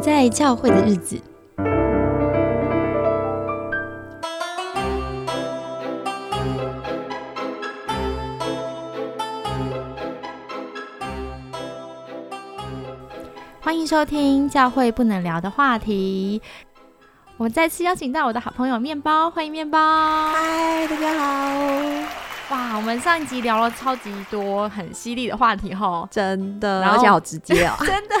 [0.00, 1.20] 不在教会的日子。
[13.60, 16.40] 欢迎收听教会不能聊的话题。
[17.36, 20.32] 我们再次邀请到我的好朋友面包，欢迎面包。
[20.32, 22.56] 嗨，大家好！
[22.56, 27.74] 哇，我们上一集聊了超级多很犀利的话题哈，真的，然后而且好直接哦。
[27.84, 28.14] 真的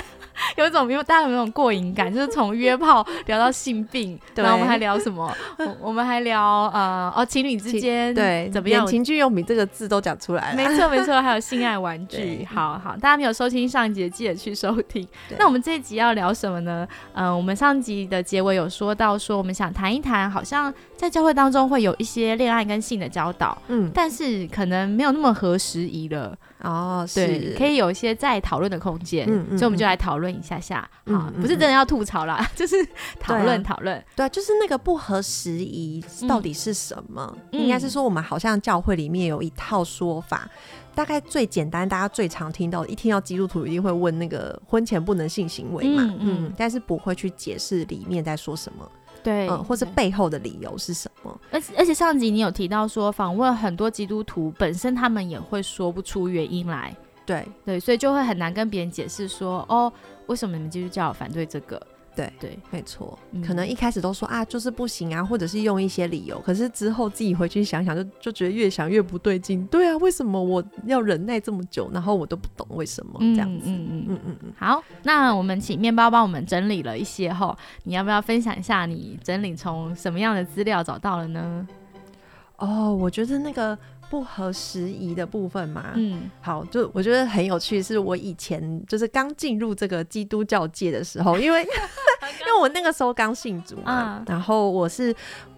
[0.60, 2.12] 有一种没有大家有没有那种过瘾感？
[2.14, 5.30] 就是从约炮聊到性病， 对然后我们还聊什么？
[5.58, 8.86] 我我们还聊呃哦情侣之间对，怎么样？
[8.86, 10.56] 情趣用品这个字都讲出来了。
[10.56, 12.46] 没错没错，还有性爱玩具。
[12.52, 15.06] 好好，大家没有收听上一集的，记得去收听。
[15.38, 16.86] 那我们这一集要聊什么呢？
[17.14, 26.36] 嗯、我们上集的结尾有说到说，我们想谈一谈，好像在教会当中会有一些恋爱跟性的教导，嗯，但是可能没有那么合时宜了。
[26.62, 32.76] 哦，对，是，可以有一些再讨论的空间，嗯嗯所以我们就来讨论一下下，好，不是真的要吐槽啦， 就是
[33.18, 36.28] 讨论讨论，对，啊就是那个不合时宜嗯。
[36.28, 37.36] 到底是什么？
[37.52, 37.60] 嗯。
[37.60, 40.48] 应该是说我们好像教会里面有一套说法。
[40.92, 48.90] 大概最简单，大家最常听到，一听到基督徒一定会问那个婚前不能性行为嘛，嗯，但是不会去解释里面在说什么，
[49.22, 56.96] 对，嗯，或是背后的理由是什么，而且而且上集你有提到说，访问很多基督徒本身他们也会说不出原因来，
[57.26, 59.92] 对，对，所以就会很难跟别人解释说，哦，
[60.26, 61.80] 为什么你们基督教反对这个？
[62.20, 63.42] 对对，没错，嗯。
[63.42, 69.66] 可能一开始都说啊，就是不行啊，或者是用一些理由，可是之后自己回去想想就，就觉得越想越不对劲。
[69.66, 73.64] 对啊，为什么我要忍耐这么久，然后我都不懂为什么这样子？
[73.66, 74.04] 嗯嗯。
[74.08, 81.66] 嗯嗯嗯，好，那我们请面包帮我们整理了一些后，你要不要分享一下你整理从什么样的资料找到了呢？
[82.56, 83.78] 哦，我觉得那个
[84.10, 86.30] 不合时宜的部分嘛，嗯。
[86.40, 91.66] 好，就我觉得很有趣，是我以前就是刚进入这个基督教界的时候，因为
[92.40, 95.14] 因为我那个时候刚信主嘛，嗯然后我是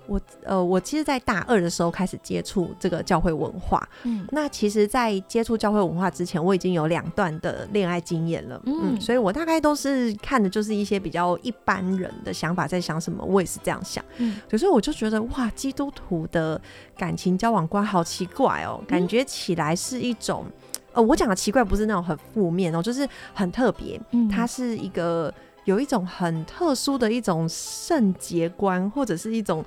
[0.06, 3.88] 我呃，我其实，在大二的时候开始接触这个教会文化。
[4.02, 4.26] 嗯。
[4.32, 8.94] 那其实，在接触教会文化之前，我已经有两段的恋爱经验了，嗯。
[8.96, 14.04] 嗯，所以我大概都是看的就是一些比较一般人的想法，在想什么，我也是这样想。
[14.18, 14.40] 嗯。
[14.50, 16.60] 可是我就觉得哇，基督徒的
[16.96, 20.44] 感情交往观好奇怪哦，感觉起来是一种，
[20.92, 24.28] 呃，我讲的奇怪不是那种很负面哦，就是很特别，嗯。
[24.28, 25.32] 它是一个
[25.64, 29.64] 有一种很特殊的一种圣洁观，或者是一种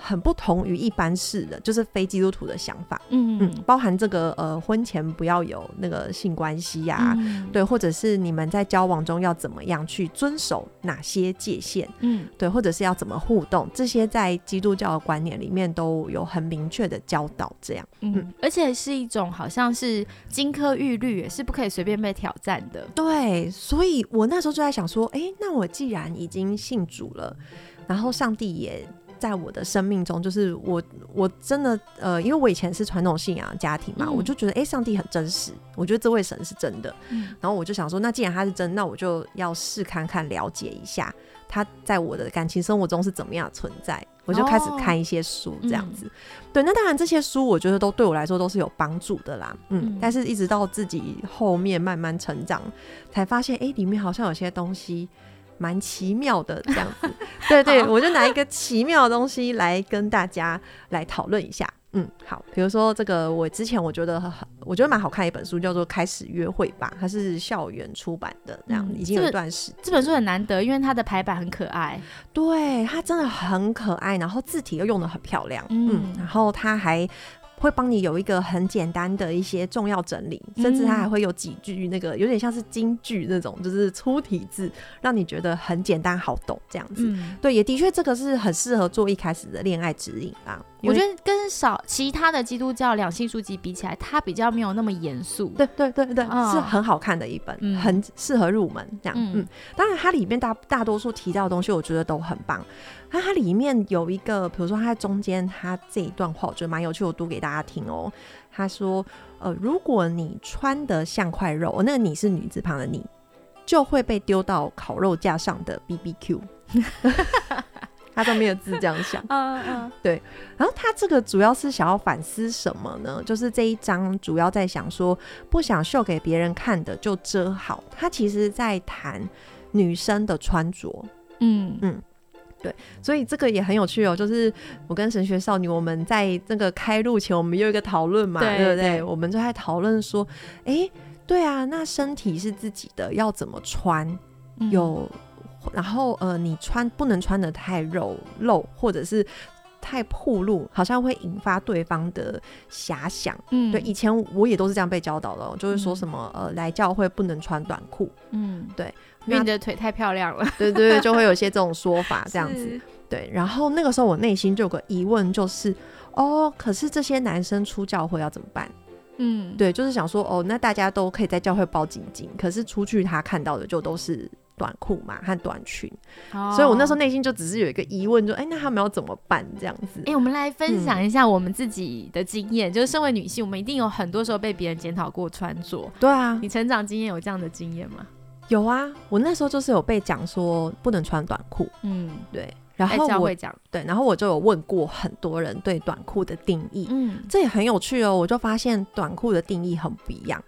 [0.00, 3.00] 很不同于一般式的，就是非基督徒的想法。
[3.10, 17.52] 嗯嗯，包含这个呃，婚前不要有那个性关系呀、嗯对，或者是你们在交往中要怎么样去遵守哪些界限，嗯对，或者是要怎么互动，这些在基督教的观念里面都有很明确的教导。
[17.60, 22.86] 这样，嗯，而且是一种好像是金科玉律，也是不可以随便被挑战的。
[22.94, 27.34] 对，所以我那时候就在想说，诶，那我既然已经信主了，
[27.86, 28.86] 然后上帝也
[29.18, 41.14] 在我的生命中，就是我我真的呃，因为我以前是传统信仰的家庭嘛，嗯我就觉得诶，上帝很真实，我觉得这位神是真的，嗯然后我就想说，那既然他是真，那我就要试看看了解一下
[41.48, 44.02] 他在我的感情生活中是怎么样存在。
[44.24, 46.10] 我就开始哦看一些书，这样嗯子。
[46.52, 49.56] 对，那当然这些书我觉得都对我来说都是有帮助的啦。
[49.70, 52.60] 嗯，嗯但是一直到自己后面慢慢成长，
[53.10, 55.08] 才发现，哎、里面好像有些东西
[55.58, 57.10] 蛮奇妙的，这样子。
[57.48, 60.60] 对对，我就拿一个奇妙的东西来跟大家
[60.90, 61.68] 来讨论一下。
[61.92, 64.30] 嗯，好，比如说这个，我之前我觉得很，
[64.60, 71.98] 我觉得蛮好看的一本书，叫做《开始约会吧》，它是校园出版的，这样、嗯已经有一段时间这本书很难得，因为它的排版很可爱。
[72.30, 77.08] 对，它真的很可爱，然后字体又用的很漂亮，嗯嗯然后它还
[77.58, 84.70] 会帮你有一个很简单的一些重要整理，甚至它还会有几句那个有点像是京剧那种，就是粗体字，
[85.00, 87.06] 让你觉得很简单好懂这样子。
[87.06, 90.64] 嗯，对，也的确这个是很适合做一开始的恋爱指引啊。
[90.82, 95.48] 我觉得跟少其他的基督教两性书籍比起来，它比较没有那么严肃。
[95.56, 99.18] 对对对对，嗯是很好看的一本，嗯很适合入门这样。
[99.18, 102.64] 嗯嗯当然它里面大大多数提到的东西，我觉得都很棒。
[103.10, 108.12] 那它里面有一个，比如说它在中间，它这一段话我觉得蛮有趣，我读给大家听哦。
[108.50, 109.04] 他说
[109.38, 113.04] ：“呃，如果你穿得像块肉，哦那个你是女字旁的你，
[113.64, 116.40] 就会被丢到烤肉架上的 B B Q。
[118.18, 119.24] ”它上面的字这样想。
[119.30, 119.62] 嗯
[120.02, 120.20] 嗯
[120.56, 123.22] 然后他这个主要是想要反思什么呢？
[123.24, 125.16] 就是这一章主要在想说，
[125.48, 127.84] 不想秀给别人看的就遮好。
[127.96, 129.22] 他其实在谈
[129.70, 131.04] 女生的穿着，
[131.38, 132.02] 嗯嗯。
[132.60, 134.16] 对所以这个也很有趣哦。
[134.16, 134.52] 就是
[134.88, 139.00] 我跟神学少女，我们在这个开录前，我们有一个讨论嘛，对对不对？
[139.00, 140.26] 我们就在讨论说，
[140.64, 140.90] 哎，
[141.24, 144.04] 对啊，那身体是自己的，要怎么穿？
[144.58, 145.08] 嗯有
[145.72, 149.24] 然后呃，你穿不能穿的太肉露，或者是
[149.80, 153.38] 太暴露，好像会引发对方的遐想。
[153.50, 158.92] 嗯对，以前我也都是这样被教导的哦，就是说嗯什么呃，来教会不能穿短裤，嗯，对，
[159.26, 162.80] 因为你的腿太漂亮了，对对对，就会有一些这种说法 这样子。
[163.08, 165.74] 对，然后那个时候我内心就有个疑问，就是
[166.12, 168.70] 哦，可是这些男生出教会要怎么办？
[169.16, 175.90] 嗯，对，就是想说哦，那大家都可以在教会包紧紧，可是出去他看到的就都是短裤嘛和短裙，
[176.32, 176.52] 哦。
[176.54, 179.46] 所以我那时候内心就只是有一个疑问，就哎，那他们要怎么办？
[179.58, 180.02] 这样子？
[180.04, 185.90] 哎、我们来分享一下我们自己的经验，就是身为女性，我们一定有很多时候被别人检讨过穿着。
[185.98, 188.06] 对啊，你成长经验有这样的经验吗？
[188.48, 198.16] 有啊，我那时候就是有被讲说不能穿短裤，嗯，对，然后我教会讲，对，然后我就有问过很多人对短裤的定义，嗯，这也很有趣哦。
[198.16, 200.42] 我就发现短裤的定义很不一样，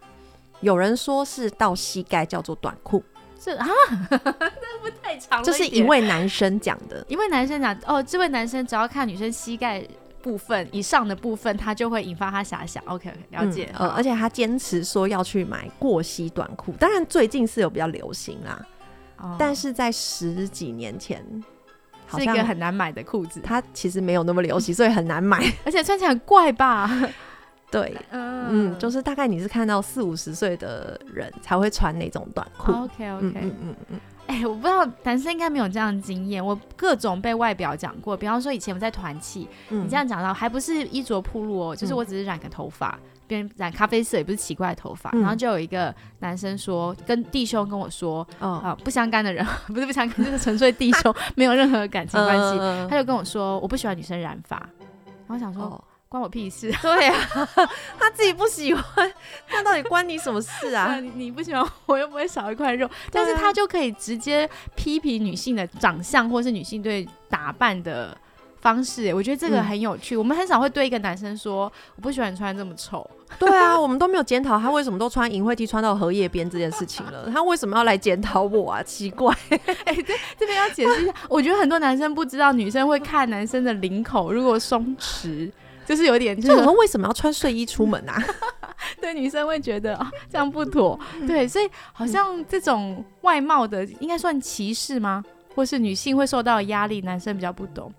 [0.62, 3.04] 有人说是到膝盖叫做短裤，
[3.42, 3.66] 这 啊，
[4.10, 7.02] 那不太长了这是一位男生讲的。
[7.08, 9.82] 一位男生讲，哦，这位男生只要看女生膝盖
[10.20, 12.82] 部分以上的部分，他就会引发他遐想。
[12.84, 13.70] OK 了解。
[13.78, 18.66] 嗯呃，而且他坚持说要去买过膝短裤，当然最近是有比较流行啦，
[19.16, 21.24] 哦但是在十几年前，
[22.06, 25.50] 好是一个很难买的裤子，它其实没有那么流行，所以很难买。
[25.64, 26.90] 而且穿起来很怪吧？
[27.70, 32.72] 对，嗯嗯，就是大概你是看到四五十岁的人才会穿那种短裤。
[32.72, 33.40] OK 嗯 OK。
[33.42, 36.44] 嗯嗯嗯，哎、我不知道男生应该没有这样的经验。
[36.44, 52.58] 我各种被外表讲过，比方说以前我在团契，嗯你这样讲到，还不是衣着铺路哦，就是我只是染个头发，别人染咖啡色也不是奇怪的头发，嗯然后就有一个男生说，跟弟兄跟我说，哦，啊，不相干的人， 不是不相干，就是纯粹弟兄， 没有任何感情关系。
[52.58, 54.56] 嗯他就跟我说，我不喜欢女生染发，
[55.26, 56.72] 然后想说，哦，关我屁事。
[56.82, 57.16] 对啊，
[57.96, 59.12] 他自己不喜欢，
[59.52, 60.98] 那到底关你什么事啊？
[60.98, 68.16] 你你不喜欢我，又不会少一块肉，但是他就可以直接批评女性的长相，或是女性对打扮的
[68.60, 69.06] 方式。
[69.06, 70.16] 哎我觉得这个嗯很有趣。
[70.16, 73.08] 我们很少会对一个男生说，我不喜欢你穿这么丑。
[73.38, 78.82] 对啊， 我们都没有检讨他为什么都穿银灰 T 穿到荷叶边这件事情了，他为什么要来检讨我啊？
[78.82, 79.32] 奇怪，
[80.36, 85.52] 这边要解释一下，我觉得很多男生不知道，女生会看男生的领口，如果松弛。
[85.90, 88.22] 就是有点，就是就我们为什么要穿睡衣出门啊？
[89.00, 95.24] 对女生会觉得啊、这样不妥，对，所以好像这种外貌的应该算歧视吗？
[95.52, 97.92] 或是女性会受到压力，男生比较不懂。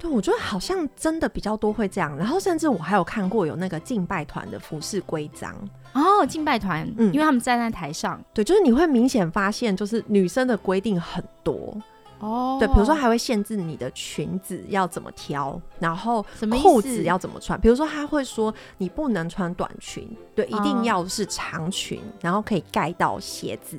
[0.00, 5.54] 对，我觉得好像真的比较多会这样，然后甚至我还有看过有那个敬拜团的服饰规章，
[5.92, 11.76] 哦，敬拜团，嗯因为他们站在台上，对，就是你会明显发现，就是女生的规定很多，
[12.20, 12.56] 哦。
[12.58, 16.24] 对，比如说还会限制你的裙子要怎么挑，然后
[16.62, 23.78] 裤子要怎么穿，比如说他会说你不能穿短裙，对，一哦定要是长裙，然后可以盖到鞋子，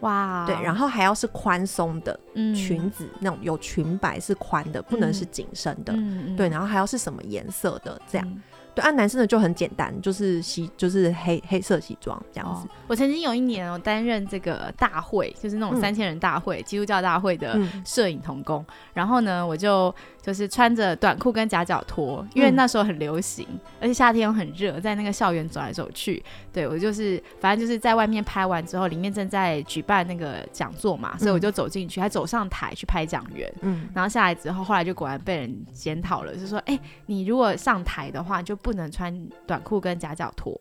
[0.00, 8.42] 哇，对，然后还要是宽松的嗯裙子，那种有裙摆是宽的，不能是紧身的，嗯对，然后还要是什么颜色的这样。
[8.82, 18.64] 按、男生的就很简单，就是西就是黑黑色西装这样哦子。，我曾经有一年我担任这个大会，就是那种嗯三千人大会、基督教大会的嗯摄影童工。
[18.92, 19.94] 然后呢，我就
[20.28, 23.48] 就是穿着短裤跟夹脚拖，因为嗯那时候很流行，
[23.80, 26.22] 而且夏天又很热，在那个校园走来走去。
[26.52, 33.50] 对我就是反正就是在外面拍完之后，里面正在举办那个讲座嘛，所以我就走进去，还走上台去拍讲员。
[33.62, 40.54] 嗯，然后下来之后，后来就果然被人检讨了，就说：“哎、你如果上台的话，就不能穿短裤跟夹脚拖。”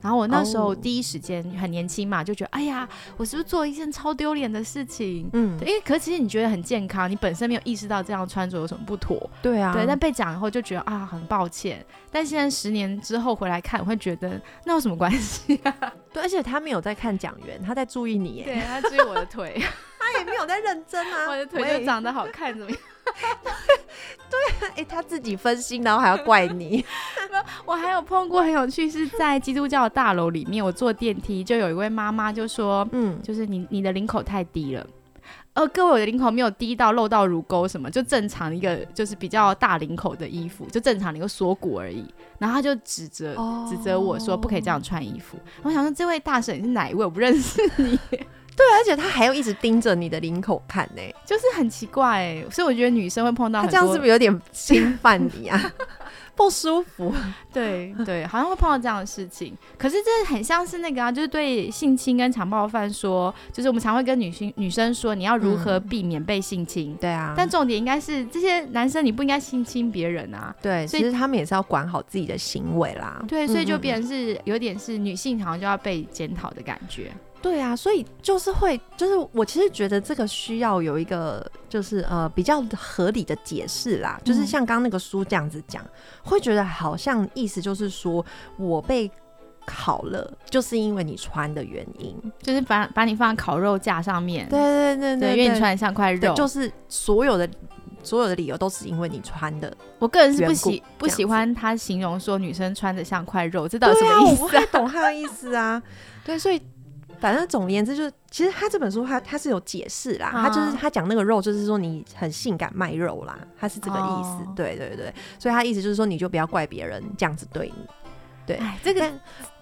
[0.00, 9.84] 然后我那时候哦第一时间很年轻嘛，就觉得：“哎呀，我是不是做了一件超丢脸的事情？”嗯对，，因为可是其实你觉得很健康，你本身没有意识到这样穿着有什么不妥，对啊，对。
[9.86, 11.84] 但被讲以后就觉得啊，很抱歉。
[12.10, 15.74] 但现在十年之后回来看，我会觉得那有什么关系、啊？
[16.12, 19.60] 对，而且他没有在看讲员，他在注意你耶，对他注意我的腿，
[19.98, 22.80] 他也没有在认真啊，我的腿长得好看，怎么样？
[24.30, 26.84] 对哎、他自己分心，然后还要怪你。
[27.64, 34.86] 我还有碰过很有趣，是在基督教的大楼里面，我坐电梯，就有一位妈妈就说，嗯，就是你你的领口太低了。
[35.54, 42.04] 呃，各位，我的领口没有低到露到乳沟什么，就正常一个就是比较大领口的衣服，就正常的一个锁骨而已。
[42.38, 45.36] 然后他就指责、哦指责我说不可以这样穿衣服。
[45.62, 47.04] 我想说，这位大婶你是哪一位？
[47.04, 52.44] 我不认识你， 对，而且他还要一直盯着你的领口看呢，就是很奇怪哎。
[52.52, 55.60] 所以我觉得女生会碰到他这样是不是有点侵犯你啊？
[56.38, 57.12] 不舒服。
[57.52, 59.52] 对对，好像会碰到这样的事情。
[59.76, 66.96] 可是这很像是那个啊，就是对性侵跟强暴犯说，就是我们常会跟女性女生说，你要如何避免被性侵。
[67.00, 70.54] 对啊，但重点应该是这些男生，你不应该性侵别人啊。
[70.62, 73.20] 对，所以其实他们也是要管好自己的行为啦。
[73.26, 77.10] 对，所以就变成是有点是女性好像就要被检讨的感觉。
[77.40, 84.20] 对啊，所以就是会，就是我其实觉得这个需要有一个，就是呃比较合理的解释啦。
[84.24, 85.84] 就是像刚刚那个书这样子讲，
[86.24, 88.24] 会觉得好像意思就是说
[88.56, 89.08] 我被
[89.64, 97.48] 烤了，就是因为你穿的原因，就是把把你放在烤肉架上面，对对对对，因为你穿的像块肉，就是所有的
[98.02, 99.72] 所有的理由都是因为你穿的。
[100.00, 104.42] 我个人是不喜不喜欢他形容说女生穿的像块肉，这到底什么意思？
[104.42, 105.80] 我不太懂他的意思啊。
[106.24, 106.60] 对，所以。
[107.20, 114.46] 反正总而言之，就是其实他这本书他他是有解释啦，他就是他讲那个肉，就是说你很性感卖肉啦，他是这个意思。
[114.54, 117.86] 对对对，所以他意思就是说，你就不要怪别人这样子对你。
[118.46, 119.12] 对，这个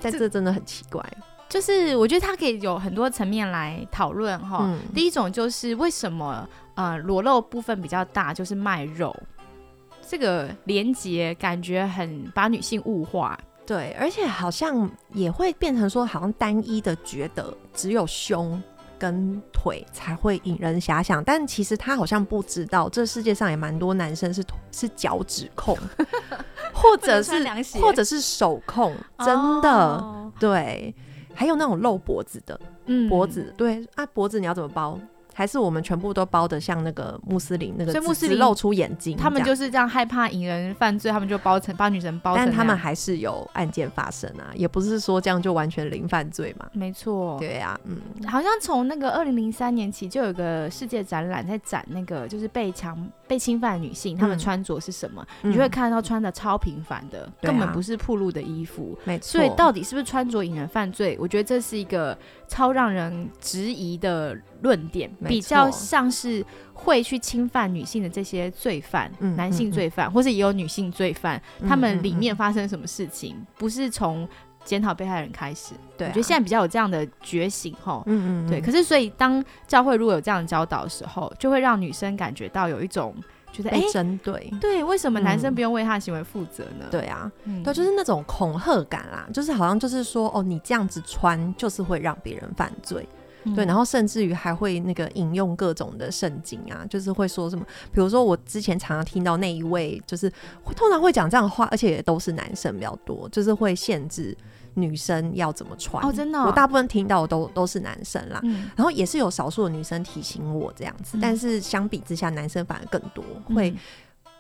[0.00, 1.02] 但这真的很奇怪。
[1.48, 4.68] 就是我觉得他可以有很多层面来讨论哈。
[4.94, 9.14] 第一种就是为什么呃裸露部分比较大，就是卖肉，
[10.06, 13.38] 这个连接感觉很把女性物化。
[13.66, 18.62] 对，而且好像也会变成说，好像单一的觉得只有胸
[18.98, 25.76] 跟腿才会引人遐想，但其实他好像不知道，这世界上也蛮多男生是是脚趾控，
[26.72, 27.44] 或者是
[27.80, 30.94] 或者是手控，真的对，
[31.34, 34.98] 还有那种露脖子的，嗯，脖子对啊，脖子你要怎么包？
[35.36, 46.66] 还是我们全部都包的像那个穆斯林那个，所以穆斯林露出眼睛，他们就是这样害怕引人犯罪，他们就包成把女生包，但他们还是有案件发生啊，也不是说这样就完全零犯罪嘛。
[46.72, 59.26] 没错，对啊，嗯，好像从那个二零零三年起就有个世界展览在展那个就是被强被侵犯的女性，她们穿着是什么，你就会看到穿的超平凡的，根本不是铺路的衣服，没错。
[59.32, 61.14] 所以到底是不是穿着引人犯罪？
[61.20, 62.16] 我觉得这是一个
[62.48, 64.36] 超让人质疑的。
[64.62, 74.26] 论点比较像是会去侵犯女性的这些罪犯，男性罪犯，或是也有女性罪犯，他们里面发生什么事情，不是从
[74.64, 75.74] 检讨被害人开始。
[75.96, 78.62] 对，我觉得现在比较有这样的觉醒，吼，嗯嗯，对。
[78.62, 83.14] 可是，所以当教会如果有这样的教导的时候，就会让女生感觉到有一种
[83.52, 86.86] 觉得，哎，针对，对，为什么男生不用为他的行为负责呢？
[86.90, 87.30] 对啊，
[87.64, 93.06] 对，就是那种恐吓感啦，就是好像就是说，哦，你这样子穿就是会让别人犯罪。
[93.54, 100.28] 对，然后甚至于还会那个引用各种的圣经啊，就是会说什么，比如说我之前常常听到那一位，就是
[100.64, 104.36] 会通常会讲这样的话，而且也都是男生比较多，就是会限制
[104.76, 106.04] 女生要怎么穿。
[106.04, 108.40] 哦，真的，我大部分听到的都都是男生啦，
[108.76, 113.74] 然后也是有少数的女生提醒我这样子，但是相比之下，男生反而更多会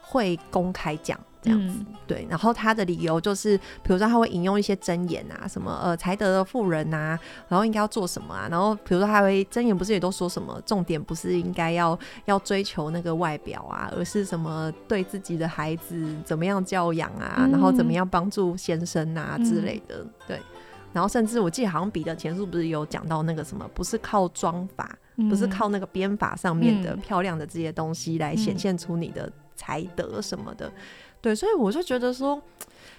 [0.00, 1.18] 会公开讲。
[1.46, 7.16] 这样子，对，然后他的理由就是，比如说他会引用一些箴言啊，什么呃才德的妇人啊，
[7.48, 20.40] 然后应该要做什么啊，然后比如说他会箴言不是也都说什么，重点不是应该要要追求那个外表啊，而是什么对自己的孩子怎么样教养啊，然后怎么样帮助先生啊之类的，对，
[20.92, 24.98] 然后甚至我记得好像彼得前书不是有讲到那个什么，不是靠装法，
[25.30, 30.70] 不是靠那个编法上面的漂亮的这些东西来显现出你的才德什么的。
[31.26, 32.40] 对，所以我就觉得说，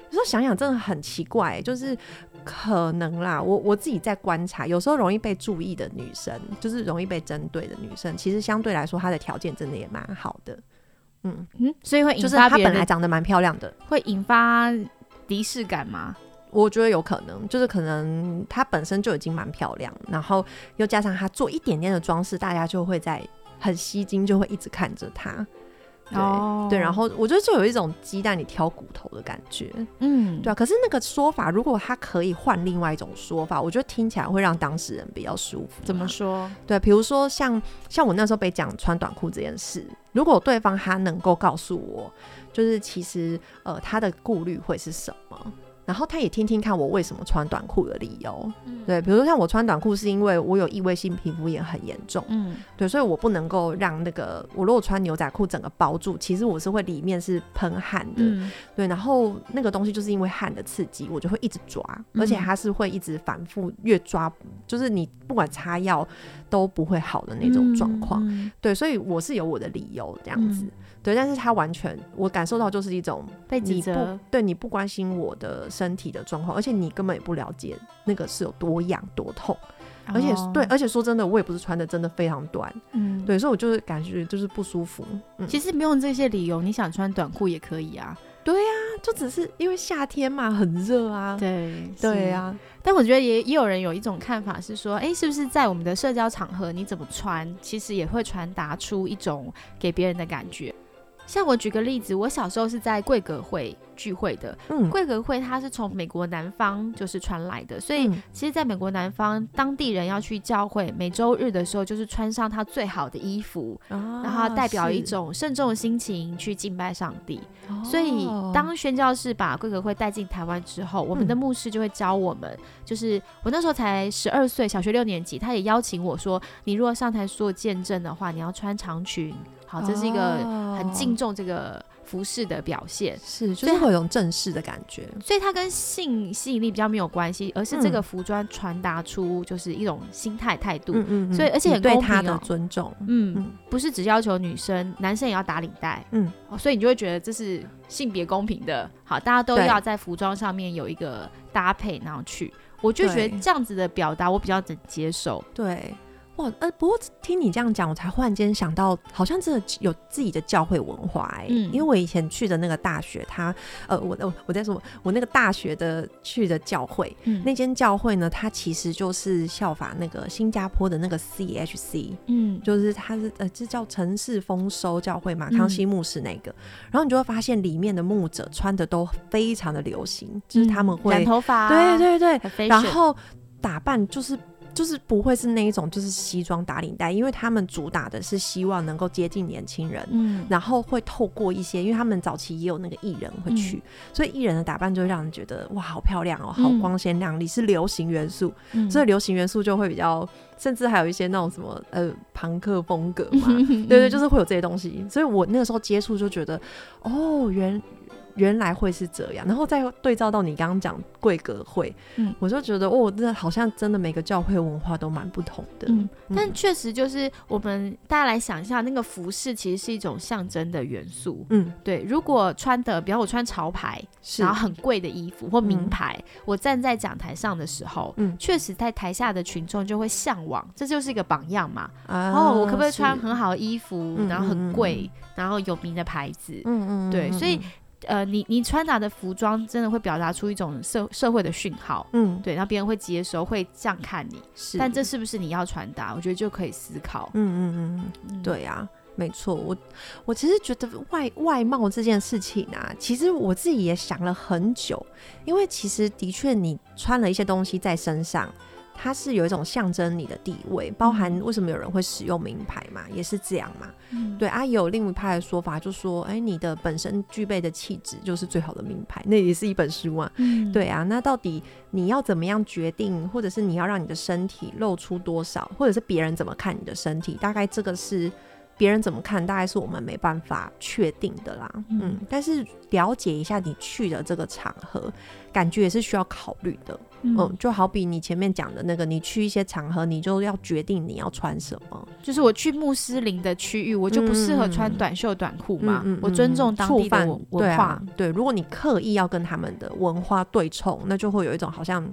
[0.10, 1.98] 有时候想想真的很奇怪，就是
[2.44, 10.60] 可能啦，我我自己在观察，有时候容易被注意的女生，就是容易被针对的女生，其实相对来说她的条件真的也蛮好的，
[11.24, 14.70] 嗯嗯，所以会引发她本来长得蛮漂亮的，会引发
[15.26, 16.14] 敌视感吗？
[16.52, 23.26] 我觉得有可能，就是可能她本身就已经蛮漂亮，然后又加上她做一点点的装饰，大家就会在
[23.58, 25.48] 很吸睛，就会一直看着她。
[26.10, 30.56] 对对，然后我觉得就有一种鸡蛋里挑骨头的感觉，嗯，对啊。
[30.56, 35.82] 可是那个说法，如果他可以换另外一种说法，我觉得听起来会让当事人比较舒服。
[35.84, 36.50] 怎么说？
[36.66, 42.12] 对，比如说像像我那时候被讲穿短裤这件事，如果对方他能够告诉我，
[42.54, 45.54] 就是其实呃他的顾虑会是什么？
[45.88, 48.52] 然后他也听听看我为什么穿短裤的理由，
[48.86, 61.82] 对，比如说像我穿短裤是因为我有异位性皮肤炎很严重，嗯，对，所以我不能够让那个我如果穿牛仔裤整个包住，其实我是会里面是喷汗的，对，然后那个东西就是因为汗的刺激，我就会一直抓，
[62.16, 64.30] 而且它是会一直反复越抓，
[64.68, 66.06] 就是你不管擦药
[66.50, 70.66] 都不会好的那种状况，对，所以我是有我的理由这样子。
[71.08, 79.56] 对，但是他完全，我感受到就是一种被指责，对你不关心我的身体的状况，而且你根本也不了解那个是有多痒多痛，
[80.08, 85.06] 而且对，而且说真的，我也不是穿的真的非常短，嗯，对，所以我就是感觉就是不舒服。
[85.48, 88.14] 其实不用这些理由，你想穿短裤也可以啊。
[88.44, 88.70] 对呀，
[89.02, 91.38] 就只是因为夏天嘛，很热啊。
[91.40, 92.54] 对，对呀。
[92.84, 100.76] 但我觉得也也有人有一种看法是说，哎，是不是在我们的社交场合，你怎么穿，其实也会传达出一种给别人的感觉。
[101.28, 104.58] 像我举个例子，我小时候是在贵格会聚会的。
[104.70, 117.40] 嗯，贵格会它是从美国南方就是传来的，所以其实在美国南方，当地人要去教会，每周日的时候就是穿上他最好的衣服，然后代表一种慎重的心情去敬拜上帝。
[117.84, 129.36] 所以当宣教士把贵格会带进台湾之后，我们的牧师就会教我们，就是我那时候才十二岁，小学六年级，他也邀请我说，你如果上台做见证的话，你要穿长裙。
[129.68, 130.38] 好，这是一个
[130.78, 135.06] 很敬重这个服饰的表现，是，就是会有种正式的感觉。
[135.22, 140.94] 所以它跟性吸引力比较没有关系，而是这个服装传达出就是一种心态态度。
[140.96, 141.34] 嗯嗯。
[141.34, 142.94] 所以而且很对他的尊重。
[143.08, 146.02] 嗯，不是只要求女生，男生也要打领带。
[146.12, 146.32] 嗯。
[146.58, 148.90] 所以你就会觉得这是性别公平的。
[149.04, 155.44] 好，大家都要在服装上面有一个搭配，然后去，我就觉得这样子的表达我比较能接受。
[155.54, 155.94] 对。
[156.38, 161.48] 哇，呃，不过听你这样讲，我才忽然间想到，好像真的有自己的教会文化哎。
[161.50, 163.54] 嗯，因为我以前去的那个大学，它，
[163.88, 176.54] 呃，我，我我在说，我那个大学的去的教会，那间教会呢，它其实就是效法那个新加坡的那个 CHC，嗯，就是它是呃，这叫城市丰收教会嘛，康熙牧师那个。
[176.92, 183.16] 然后你就会发现里面的牧者穿的都非常的流行，就是他们会染头发，对对对，然后
[183.60, 184.38] 打扮就是。
[184.78, 193.82] 就是不会是那一种，就是西装打领带，因为他们主打的是希望能够接近年轻人，嗯，然后会透过一些，因为他们早期也有那个艺人会去，
[194.14, 198.54] 所以艺人的打扮就会让人觉得哇，好漂亮哦，好光鲜亮丽，是流行元素，
[198.88, 200.30] 所以流行元素就会比较，
[200.60, 206.62] 甚至还有一些那种什么呃朋克风格嘛，对对，就是会有这些东西，所以我那个时候接触就觉得，
[207.02, 207.82] 哦，原。
[208.38, 222.04] 原来会是这样，然后再对照到你刚刚讲贵格会，嗯，我就觉得哦，这好像真的每个教会文化都蛮不同的，嗯，但确实就是我们大家来想一下，那个服饰其实是一种象征的元素，嗯，对。
[222.08, 224.02] 如果穿的，比方我穿潮牌，
[224.38, 231.90] 然后很贵的衣服或名牌，我站在讲台上的时候，嗯，确实在台下的群众就会向往，这就是一个榜样嘛。
[232.08, 237.60] 哦，我可不可以穿很好的衣服，然后很贵，然后有名的牌子，嗯嗯，对，所以。
[238.08, 246.14] 呃，你你穿搭的服装真的会表达出一种社社会的讯号，嗯，对，然后别人会接收，会这样看你，是，但这是不是你要传达？
[246.16, 249.78] 我觉得就可以思考，嗯嗯嗯，对呀，没错，我
[250.26, 255.06] 我其实觉得外外貌这件事情啊，其实我自己也想了很久，
[255.46, 258.52] 因为其实的确你穿了一些东西在身上。
[259.00, 263.88] 它是有一种象征你的地位，包含为什么有人会使用名牌嘛，也是这样嘛。
[264.40, 270.32] 对啊，有另一派的说法，就说，哎，你的本身具备的气质就是最好的名牌，那也是一本书嘛。
[270.74, 278.32] 对啊，那到底你要怎么样决定，或者是你要让你的身体露出多少，或者是别人怎么看你的身体，大概这个是。
[278.80, 281.68] 别人怎么看，大概是我们没办法确定的啦。
[281.90, 285.12] 嗯，但是了解一下你去的这个场合，
[285.58, 287.00] 感觉也是需要考虑的。
[287.24, 292.08] 嗯，就好比你前面讲的那个，你去一些场合，你就要决定你要穿什么。
[292.22, 296.06] 就是我去穆斯林的区域，我就不适合穿短袖短裤嘛。
[296.22, 298.00] 我尊重当地的文化。
[298.16, 302.08] 对，如果你刻意要跟他们的文化对冲，那就会有一种好像。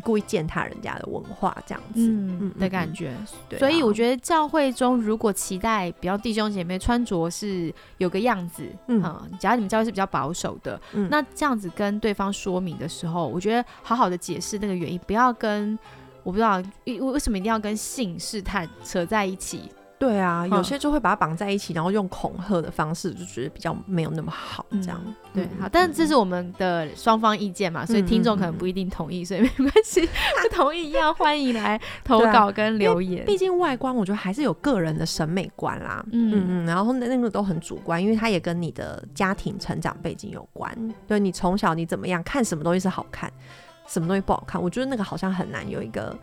[0.00, 3.14] 故意践踏人家的文化，这样子的感觉。
[3.48, 9.02] 对所以我觉得教会中，如果期待比较弟兄姐妹穿着是有个样子，嗯，
[9.38, 15.78] 假如你们教会是比较保守的，那这样子跟对方说明的时候，我觉得好好的解释那个原因，不要跟
[16.22, 19.70] 我不知道为为什么一定要跟性试探扯在一起。
[20.00, 24.64] 对啊，有些就会把它绑在一起，然后用恐吓的方式，就觉得比较没有那么好。
[24.70, 24.98] 这样
[25.34, 33.26] 对，好，但是这是我们的双方意见嘛，所以听众可能不一定同意，所以没关系，不同意一样 欢迎来投稿跟留言。
[33.26, 36.02] 毕竟外观，我觉得还是有个人的审美观啦。
[36.12, 40.74] 嗯嗯，然后那那个都很主观，因为它也跟你的家庭成长背景有关。
[41.06, 43.30] 对你从小你怎么样看什么东西是好看，
[43.86, 46.16] 什么东西不好看，我觉得那个好像很难有一个。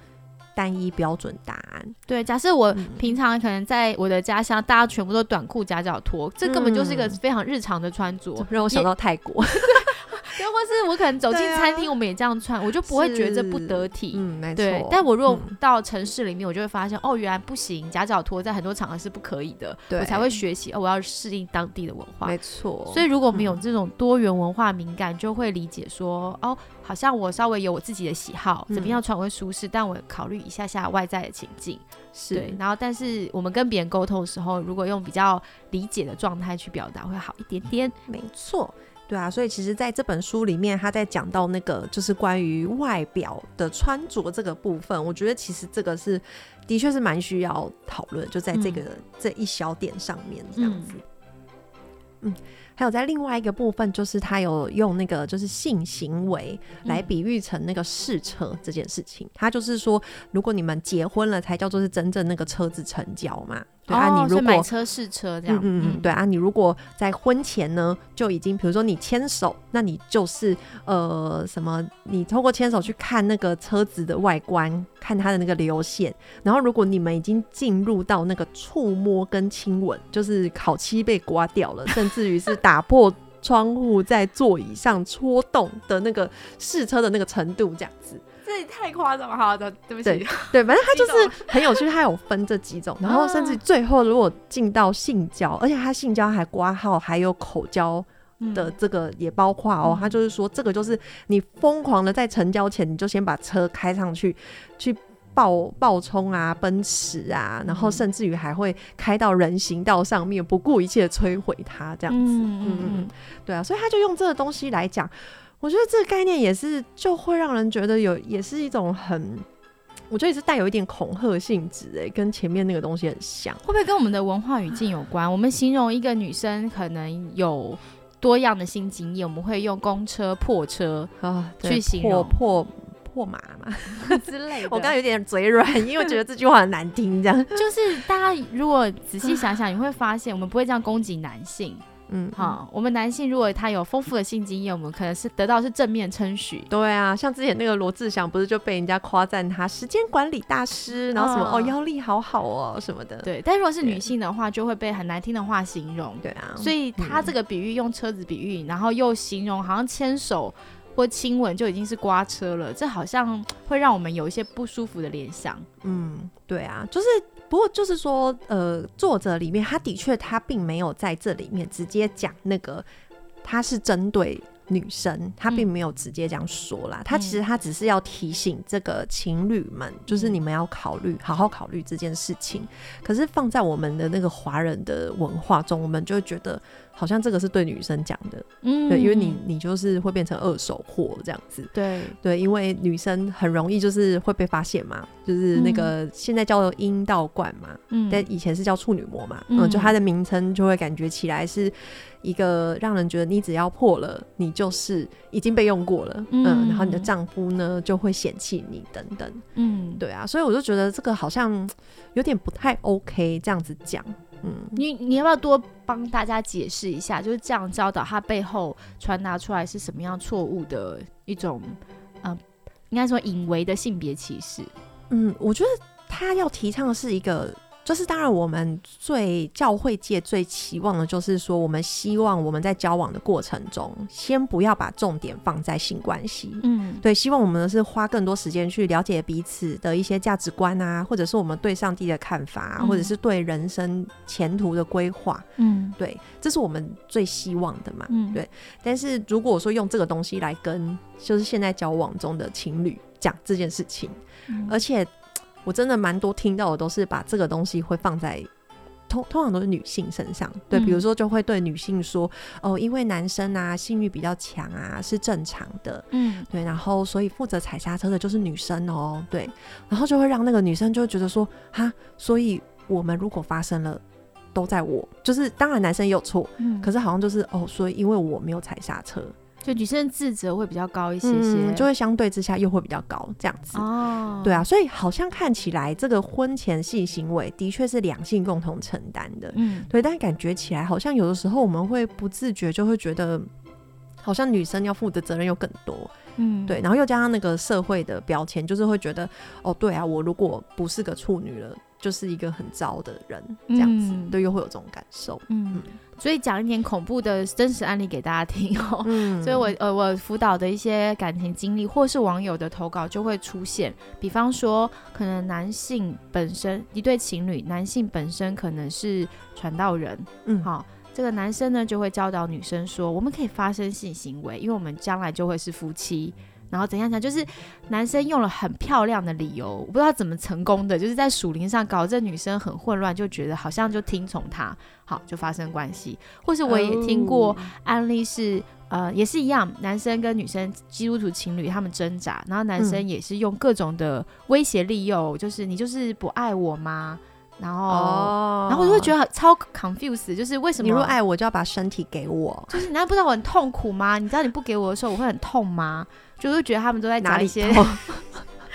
[0.57, 1.95] 单一标准答案。
[2.07, 9.45] 对，假设我平常可能在我的家乡，大家全部都短裤夹脚拖，这根本就是一个非常日常的穿着，让我想到泰国。
[10.39, 14.13] 又或是我可能走进餐厅，我们也这样穿，我就不会觉得不得体。
[14.15, 14.87] 嗯，没错。
[14.91, 19.77] 但我如果到城市里面，我就会发现，哦，原来不行，夹脚拖在很多场合是不可以的。
[19.89, 22.27] 对，我才会学习，哦，我要适应当地的文化。
[22.27, 22.89] 没错。
[22.93, 31.79] 所以如果我们有这种多元文化敏感，就会理解说，哦，好像我稍微有我自己的喜好，怎么样穿会舒适，但我考虑一下下外在的情境。
[32.13, 32.35] 是。
[32.35, 32.55] 对。
[32.57, 37.91] 然后，但是我们跟别人沟通的时候，如果用比较理解的状态去表达，会好一点点。
[38.05, 38.73] 没错。
[39.07, 46.19] 对啊，所以其实在这本书里面，他在讲到那个就是关于外表的穿着这个部分，我觉得其实这个是
[46.67, 48.81] 的确是蛮需要讨论，就在这个
[49.17, 50.93] 这一小点上面这样子。
[52.21, 52.35] 嗯。
[52.79, 59.27] 还有在另外一个部分，就是他有用那个就是性行为来比喻成那个试车这件事情。
[59.33, 63.65] 他就是说，如果你们结婚了，才叫做是真正那个车子成交嘛。
[63.87, 88.19] 对啊，你如果买车试车这样，嗯嗯，对啊，你如果在婚前呢就已经，比如说你牵手，那你就是呃什么，你通过牵手去看那个车子的外观，看它的那个流线，然后如果你们已经进入到那个触摸跟亲吻，就是烤漆被刮掉了， 甚至于是打破窗户在座椅上戳动的那个试车的那个程度，这样子。
[88.47, 90.25] 这也太夸张了，好的，对不起。
[90.53, 98.03] 对，反正他就是很有趣，他有分这几种，然后甚至最后如果进到性交，而且他性交还挂号，还有口交
[98.55, 99.97] 的这个也包括哦。
[99.99, 104.33] 他就是说，这个就是你疯狂的在成交前，你就先把车开上去，
[104.77, 104.95] 去
[105.33, 112.31] 爆爆冲啊，奔驰啊，然后甚至于还会开到人行道上面，不顾一切摧毁它，这样子。
[112.31, 113.07] 嗯嗯嗯，
[113.45, 115.09] 对啊，所以他就用这个东西来讲。
[115.59, 119.37] 我觉得这个概念也是，就会让人觉得有，也是一种很，
[120.07, 123.55] 我觉得也是带有一点恐吓性质，哎，跟前面那个东西很像。
[123.55, 125.29] 会不会跟我们的文化语境有关？
[125.29, 127.77] 我们形容一个女生可能有
[128.19, 132.65] 多样的新经验，我们会用公车、破车啊去形容破
[133.03, 133.75] 破马嘛
[134.23, 134.67] 之类的。
[134.69, 137.23] 我刚刚有点嘴软，因为我觉得这句话很难听。
[137.23, 141.75] 这样 就是大家如果仔细想想，你会发现我们不会这样攻击男性。
[142.09, 146.63] 嗯，好，我们男性如果他有丰富的性经验，我们可能是得到是正面称许。
[146.69, 153.17] 对啊，像之前那个罗志祥不是就被人家夸赞他时间管理大师，然后什么哦腰力好好哦什么的。
[153.23, 156.15] 对，但如果是女性的话，就会被很难听的话形容。
[156.21, 160.53] 对啊，所以他这个比喻用车子比喻，然后又形容好像牵手
[160.95, 165.61] 或亲吻就已经是刮车了，这好像会让我们有一些不舒服的联想。
[165.83, 167.07] 嗯，对啊，就是。
[167.49, 172.83] 不过就是说，呃，作者里面他的确他并没有在这里面直接讲那个，
[173.43, 174.41] 他是针对。
[174.69, 182.67] 女生他并没有直接这样说啦，他其实他只是要提醒这个情侣们，就是你们要考虑好好考虑这件事情。
[183.01, 186.61] 可是放在我们的那个华人的文化中，我们就会觉得
[186.97, 192.01] 好像这个是对女生讲的，嗯，对，因为你你就是会变成二手货这样子，对。
[192.21, 201.71] 对，因为女生很容易就是会被发现嘛，就是那个现在叫做阴道冠嘛，嗯，但以前是叫处女膜嘛，嗯，就它的名称就会感觉起来是。
[202.23, 211.69] 一个让人觉得你只要破了，你就是已经被用过了，嗯，然后你的丈夫呢就会嫌弃你等等，嗯，对啊，所以我就觉得这个好像
[212.15, 214.03] 有点不太 OK，这样子讲，
[214.43, 221.61] 嗯，你你要不要多帮大家解释一下，就是这样教导他背后传达出来是什么样错误的一种，
[222.21, 222.37] 呃，
[222.89, 224.63] 应该说隐为的性别歧视，
[225.09, 225.69] 嗯，我觉得
[226.07, 227.53] 他要提倡的是一个。
[227.87, 236.53] 就是当然，我们最教会界最期望的就是说，我们希望我们在交往的过程中，先不要把重点放在性关系。
[236.63, 245.41] 嗯，对，希望我们是花更多时间去了解彼此的一些价值观啊，或者是我们对上帝的看法，或者是对人生前途的规划。
[245.55, 248.05] 嗯，对，这是我们最希望的嘛。
[248.09, 248.49] 嗯，对。
[248.83, 254.09] 但是如果说用这个东西来跟就是现在交往中的情侣讲这件事情，
[254.69, 255.07] 而且。
[255.67, 258.41] 我真的蛮多听到的都是把这个东西会放在
[259.09, 269.49] 通通常都是女性身上，对，比如说就会对女性说哦，因为男生啊性欲比较强啊是正常的，嗯，对，然后所以负责踩刹车的就是女生哦，对，
[269.89, 273.99] 然后就会让那个女生就会觉得说哈，所以我们如果发生了
[274.53, 279.21] 都在我，就是当然男生也有错，嗯，可是好像就是哦，所以因为我没有踩刹车。
[279.61, 283.77] 就女生自责会比较高一些些，就会相对之下又会比较高这样子。
[283.77, 289.51] 哦，对啊，所以好像看起来这个婚前性行为的确是两性共同承担的。
[289.55, 293.41] 嗯，对，但感觉起来好像有的时候我们会不自觉就会觉得，
[294.21, 296.09] 好像女生要负的责任又更多。
[296.37, 299.27] 嗯，对，然后又加上那个社会的标签，就是会觉得，
[299.63, 301.75] 哦，对啊，我如果不是个处女了。
[301.99, 305.41] 就是一个很糟的人，这样子，对，又会有这种感受。
[305.49, 305.81] 嗯，
[306.19, 309.03] 所以讲一点恐怖的真实案例给大家听哦。
[309.07, 313.93] 嗯， 所以我呃，我辅导的一些感情经历，或是网友的投稿就会出现。
[314.19, 320.17] 比方说，可能男性本身一对情侣，男性本身可能是传道人。
[320.45, 326.33] 嗯，好，这个男生呢就会教导女生说，我们可以发生性行为，因为我们将来就会是夫妻。
[326.69, 327.19] 然后怎样讲？
[327.19, 327.45] 就是
[327.89, 334.75] 男生用了很漂亮的理由，我不知道怎么成功的，就是在属灵上搞这女生很混乱，就觉得好像就听从他，
[335.05, 336.17] 好就发生关系。
[336.43, 347.19] 或是我也听过案例是，呃，也是一样，男生跟女生基督徒情侣他们挣扎，然后男生也是用各种的威胁利诱，就是你就是不爱我吗？
[347.59, 352.67] 然后，然后我就会觉得超 confused，就是为什么你若爱我就要把身体给我？
[352.69, 354.17] 就是你难道不知道我很痛苦吗？
[354.17, 356.05] 你知道你不给我的时候我会很痛吗？
[356.37, 357.67] 就会觉得他们都在讲一些。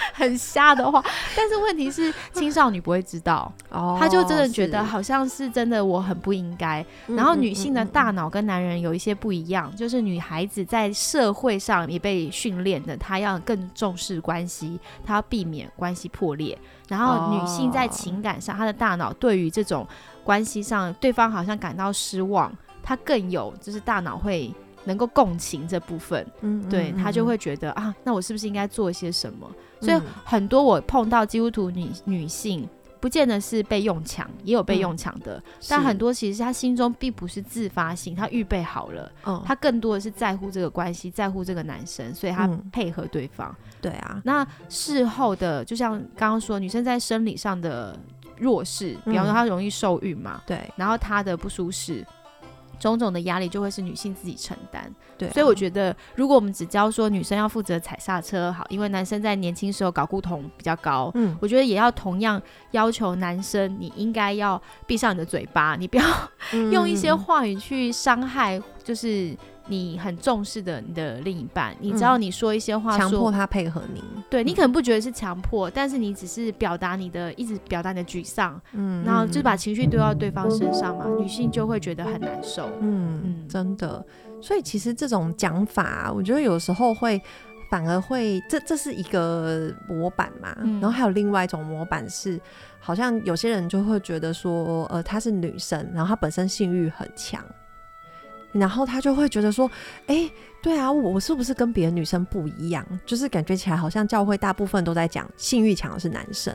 [0.15, 1.03] 很瞎的话，
[1.37, 3.53] 但是问题是 青少年不会知道，
[3.99, 6.85] 他就真的觉得好像是真的，我很不应该。
[7.07, 16.57] 然后女性的大脑跟男人有一些不一样，就是女孩子在社会上也被训练的，她要更重视关系，她要避免关系破裂。
[16.89, 19.87] 然后女性在情感上，她的大脑对于这种
[20.23, 24.53] 关系上对方好像感到失望，她更有就是大脑会。
[24.85, 29.51] 能够共情这部分，嗯，对他就会觉得啊，那我是不是应该做一些什么？
[29.81, 32.69] 所以很多我碰到基督徒女女性，
[33.01, 43.55] 不见得是被用强，也有被用强的，但很多其实他心中并不是自发性，他预备好了，嗯，他更多的是在乎这个关系，在乎这个男生，所以他配合对方。
[43.81, 47.99] 对啊，那事后的，就像刚刚说，女生在生理上的
[48.39, 52.07] 弱势，比方说她容易受孕嘛，对，然后她的不舒适。
[52.83, 62.43] 种种的压力就会是女性自己承担，对，所以我觉得，如果我们只教说女生要负责踩刹车，好，因为男生在年轻时候搞固酮比较高，嗯，我觉得也要同样
[62.73, 66.05] 要求男生，你应该要闭上你的嘴巴，你不要
[66.73, 69.37] 用一些话语去伤害，就是。
[69.67, 84.05] 你很重视的你的另一半，你知道你说一些话，强迫他配合你，对你可能不觉得是强迫，但是你只是表达你的，一直表达你的沮丧，嗯，然后就是把情绪丢到对方身上嘛，女性就会觉得很难受，嗯，真的，
[84.41, 87.21] 所以其实这种讲法，我觉得有时候会
[87.71, 92.39] 反而会，这这是一个模板嘛，然后还有另外一种模板是，
[92.81, 97.43] 好像有些人就会觉得说，呃，她是女生，然后她本身性欲很强。
[98.53, 99.71] 然后他就会觉得说，
[100.07, 100.31] 哎，
[100.63, 102.87] 对啊，我是不是跟别的女生不一样？
[103.07, 106.55] 就是感觉起来好像教会大部分都在讲性欲强的是男生，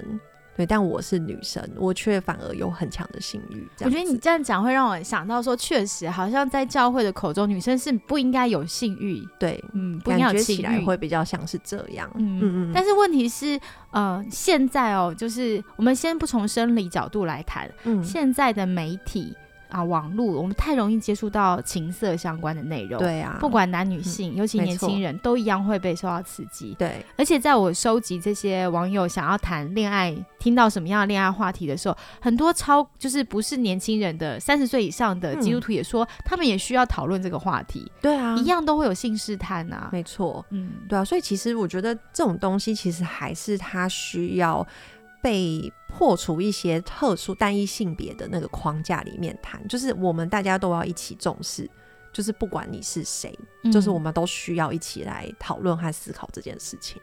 [0.55, 3.67] 对，但我是女生，我却反而有很强的性欲。
[3.79, 12.71] 我觉得你这样讲会让我想到说，确实好像在教会的口中，女生是不应该有性欲，对，嗯，感觉起来会比较像是这样，嗯嗯嗯。
[12.73, 13.59] 但是问题是，
[13.91, 19.35] 呃，现在哦，就是我们先不从生理角度来谈，嗯，现在的媒体。
[19.69, 26.75] 啊，网络我们太容易接触到情色相关的内容，对啊，不管男女性，尤其年轻人都一样会被受到刺激。
[26.79, 37.91] 对，而且在我收集这些网友想要谈恋爱，听到什么样的恋爱话题的时候，很多超就是不是年轻人的三十岁以上的基督徒也说，他们也需要讨论这个话题。
[38.01, 44.65] 对啊，一样都会有性试探啊，没错，嗯，对啊，所以其实我觉得这种东西其实还是他需要。
[45.19, 51.67] 被破除一些特殊单一性别的那个框架里面谈，就是我们大家都要一起重视，
[52.13, 53.35] 就是不管你是谁，
[53.73, 57.01] 就是我们都需要一起来讨论和思考这件事情。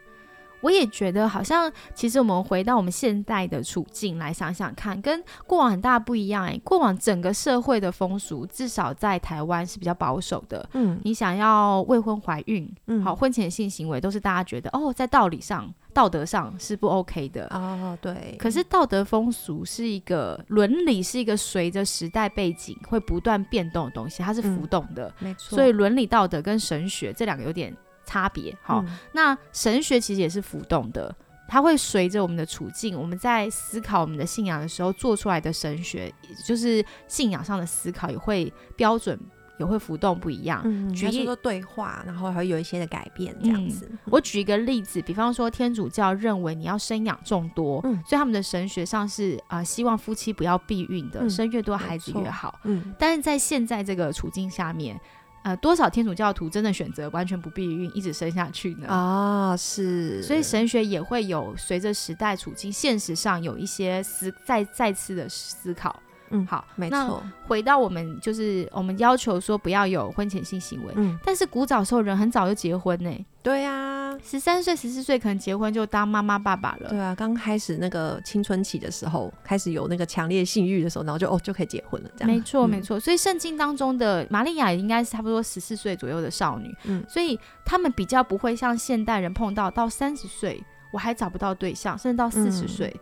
[0.65, 6.47] 我也觉得，好像其实我们回到我们现在的处境来想想看，跟过往很大不一样。
[6.47, 10.67] 哎，过往整个社会的风俗，至少在台湾是比较保守的。
[10.73, 17.47] 嗯，你想要未婚怀孕，嗯，好，婚前性行为都是大家觉得哦，在道理上、道德上是不 OK 的。
[17.51, 18.35] 哦，对。
[18.39, 25.13] 可是道德风俗是一个伦理，是一个随着时代背景会不断变动的东西，它是浮动的。
[25.19, 25.57] 没错。
[25.57, 27.77] 所以伦理道德跟神学这两个有点。
[28.05, 31.15] 差别好，那神学其实也是浮动的，
[31.49, 36.13] 它会随着我们的处境，我们在思考我们的信仰的时候做出来的神学，
[36.47, 39.19] 就是信仰上的思考也会标准
[39.59, 40.63] 也会浮动不一样。
[40.93, 43.91] 举一个对话，然后还会有一些的改变这样子。
[44.07, 52.59] 我举一个例子，比方说天主教认为你要生养众多，所以他们的神学上是啊，希望夫妻不要避孕的，生越多孩子越好。
[52.65, 55.01] 嗯，但是在现在这个处境下面。
[55.45, 58.89] 呃，多少天主教徒真的选择完全不避孕，一直生下去呢？
[58.89, 60.23] 啊，是。
[60.23, 66.03] 所以神学也会有随着时代处境，现实上有一些思再再次的思考。
[66.35, 67.23] 嗯，好，没错。
[67.47, 73.27] 回到我们就是我们要求说不要有婚前性行为，嗯，但是古早时候人很早就结婚呢。
[73.43, 76.89] 对啊，十三岁、十四岁可能结婚就当妈妈、爸爸了。
[76.89, 82.35] 对啊，刚开始那个青春期的时候，开始有那个强烈性欲的时候，然后就哦就可以结婚了，这样。
[82.35, 82.99] 没错，没错。
[82.99, 92.95] 所以圣经当中的玛利亚应该是差不多十四岁左右的少女，嗯，所以他们比较不会像现代人碰到到三十岁我还找不到对象，甚至到四十岁。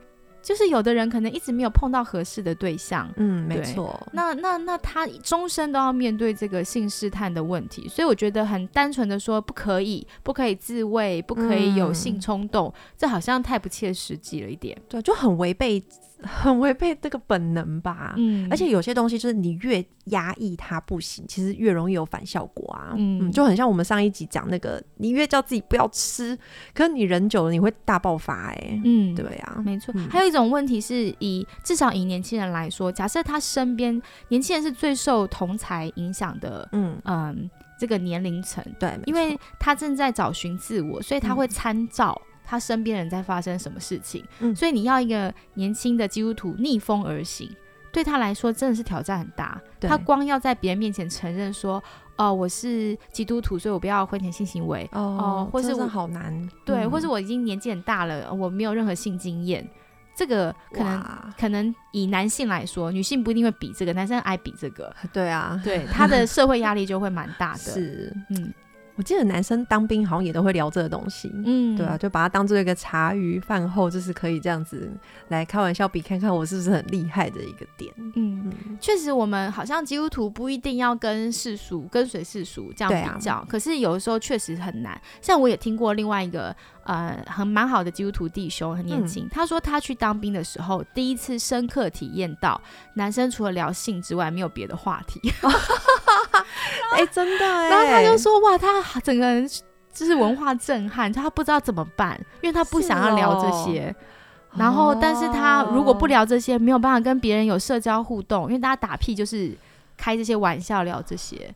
[0.43, 3.99] 就是有的人可能一直没有碰到合适的对象，嗯，没错。
[4.13, 14.77] 那那那他终身都要面对这个性试探的问题，所以我觉得很单纯的说不可以，不可以自慰，不可以有性冲动，这好像太不切实际了一点。
[14.89, 15.83] 对，就很违背
[16.25, 18.15] 很违背这个本能吧。
[18.17, 22.95] 嗯，而且有些东西就是你越压抑它不行，其实越容易有反效果啊。
[22.97, 26.39] 嗯，就很像我们上一集讲那个，你越叫自己不要吃，
[26.75, 28.81] 可是你忍久了你会大爆发哎。
[28.85, 29.95] 嗯，对呀，没错。
[30.11, 42.21] 还有一种问题是以至少以年轻人来说，假设他身边年轻人是最受同才影响的，嗯嗯，这个年龄层，对，因为他正在找寻自我，所以他会参照。
[42.45, 44.25] 他身边人在发生什么事情，
[44.55, 47.49] 所以你要一个年轻的基督徒逆风而行，
[47.93, 49.61] 对他来说真的是挑战很大。
[49.81, 51.83] 他光要在别人面前承认说
[52.17, 59.69] ：“哦，我是基督徒，所以我不要婚前性行为。”哦，或是我好难，对，或是我已经年纪很大了，我没有任何性经验。
[60.15, 61.03] 这个可能
[61.39, 64.95] 可能以男性来说，女性不一定会比这个，男生爱比这个。
[65.11, 67.59] 对啊，对他的 社会压力就会蛮大的。
[67.59, 68.53] 是，嗯。
[68.95, 74.91] 我记得男生当兵好像也都会聊这个东西，嗯，对啊，就把它当做一个茶余饭后，就是可以这样子
[75.29, 77.93] 来开玩笑，比看看我是不是很厉害的一个点。
[78.15, 85.01] 嗯，确实，我们好像基督徒不一定要跟世俗跟随世俗这样比较，可是有的时候确实很难。
[85.21, 92.61] 像我也听过另外一个呃很蛮好的基督徒弟兄，很年轻，他说他去当兵的时候，第一次深刻体验到
[92.95, 95.21] 男生除了聊性之外没有别的话题。
[96.93, 99.49] 哎，真的哎，然后他就说哇，他整个人
[99.93, 103.95] 就是文化震撼，他不知道怎么办，因为他不想要聊这些。
[104.55, 109.57] 然后，但是他如果不聊这些，没有办法跟别人有社交互动，因为大家打屁就是
[109.97, 111.55] 开这些玩笑聊这些。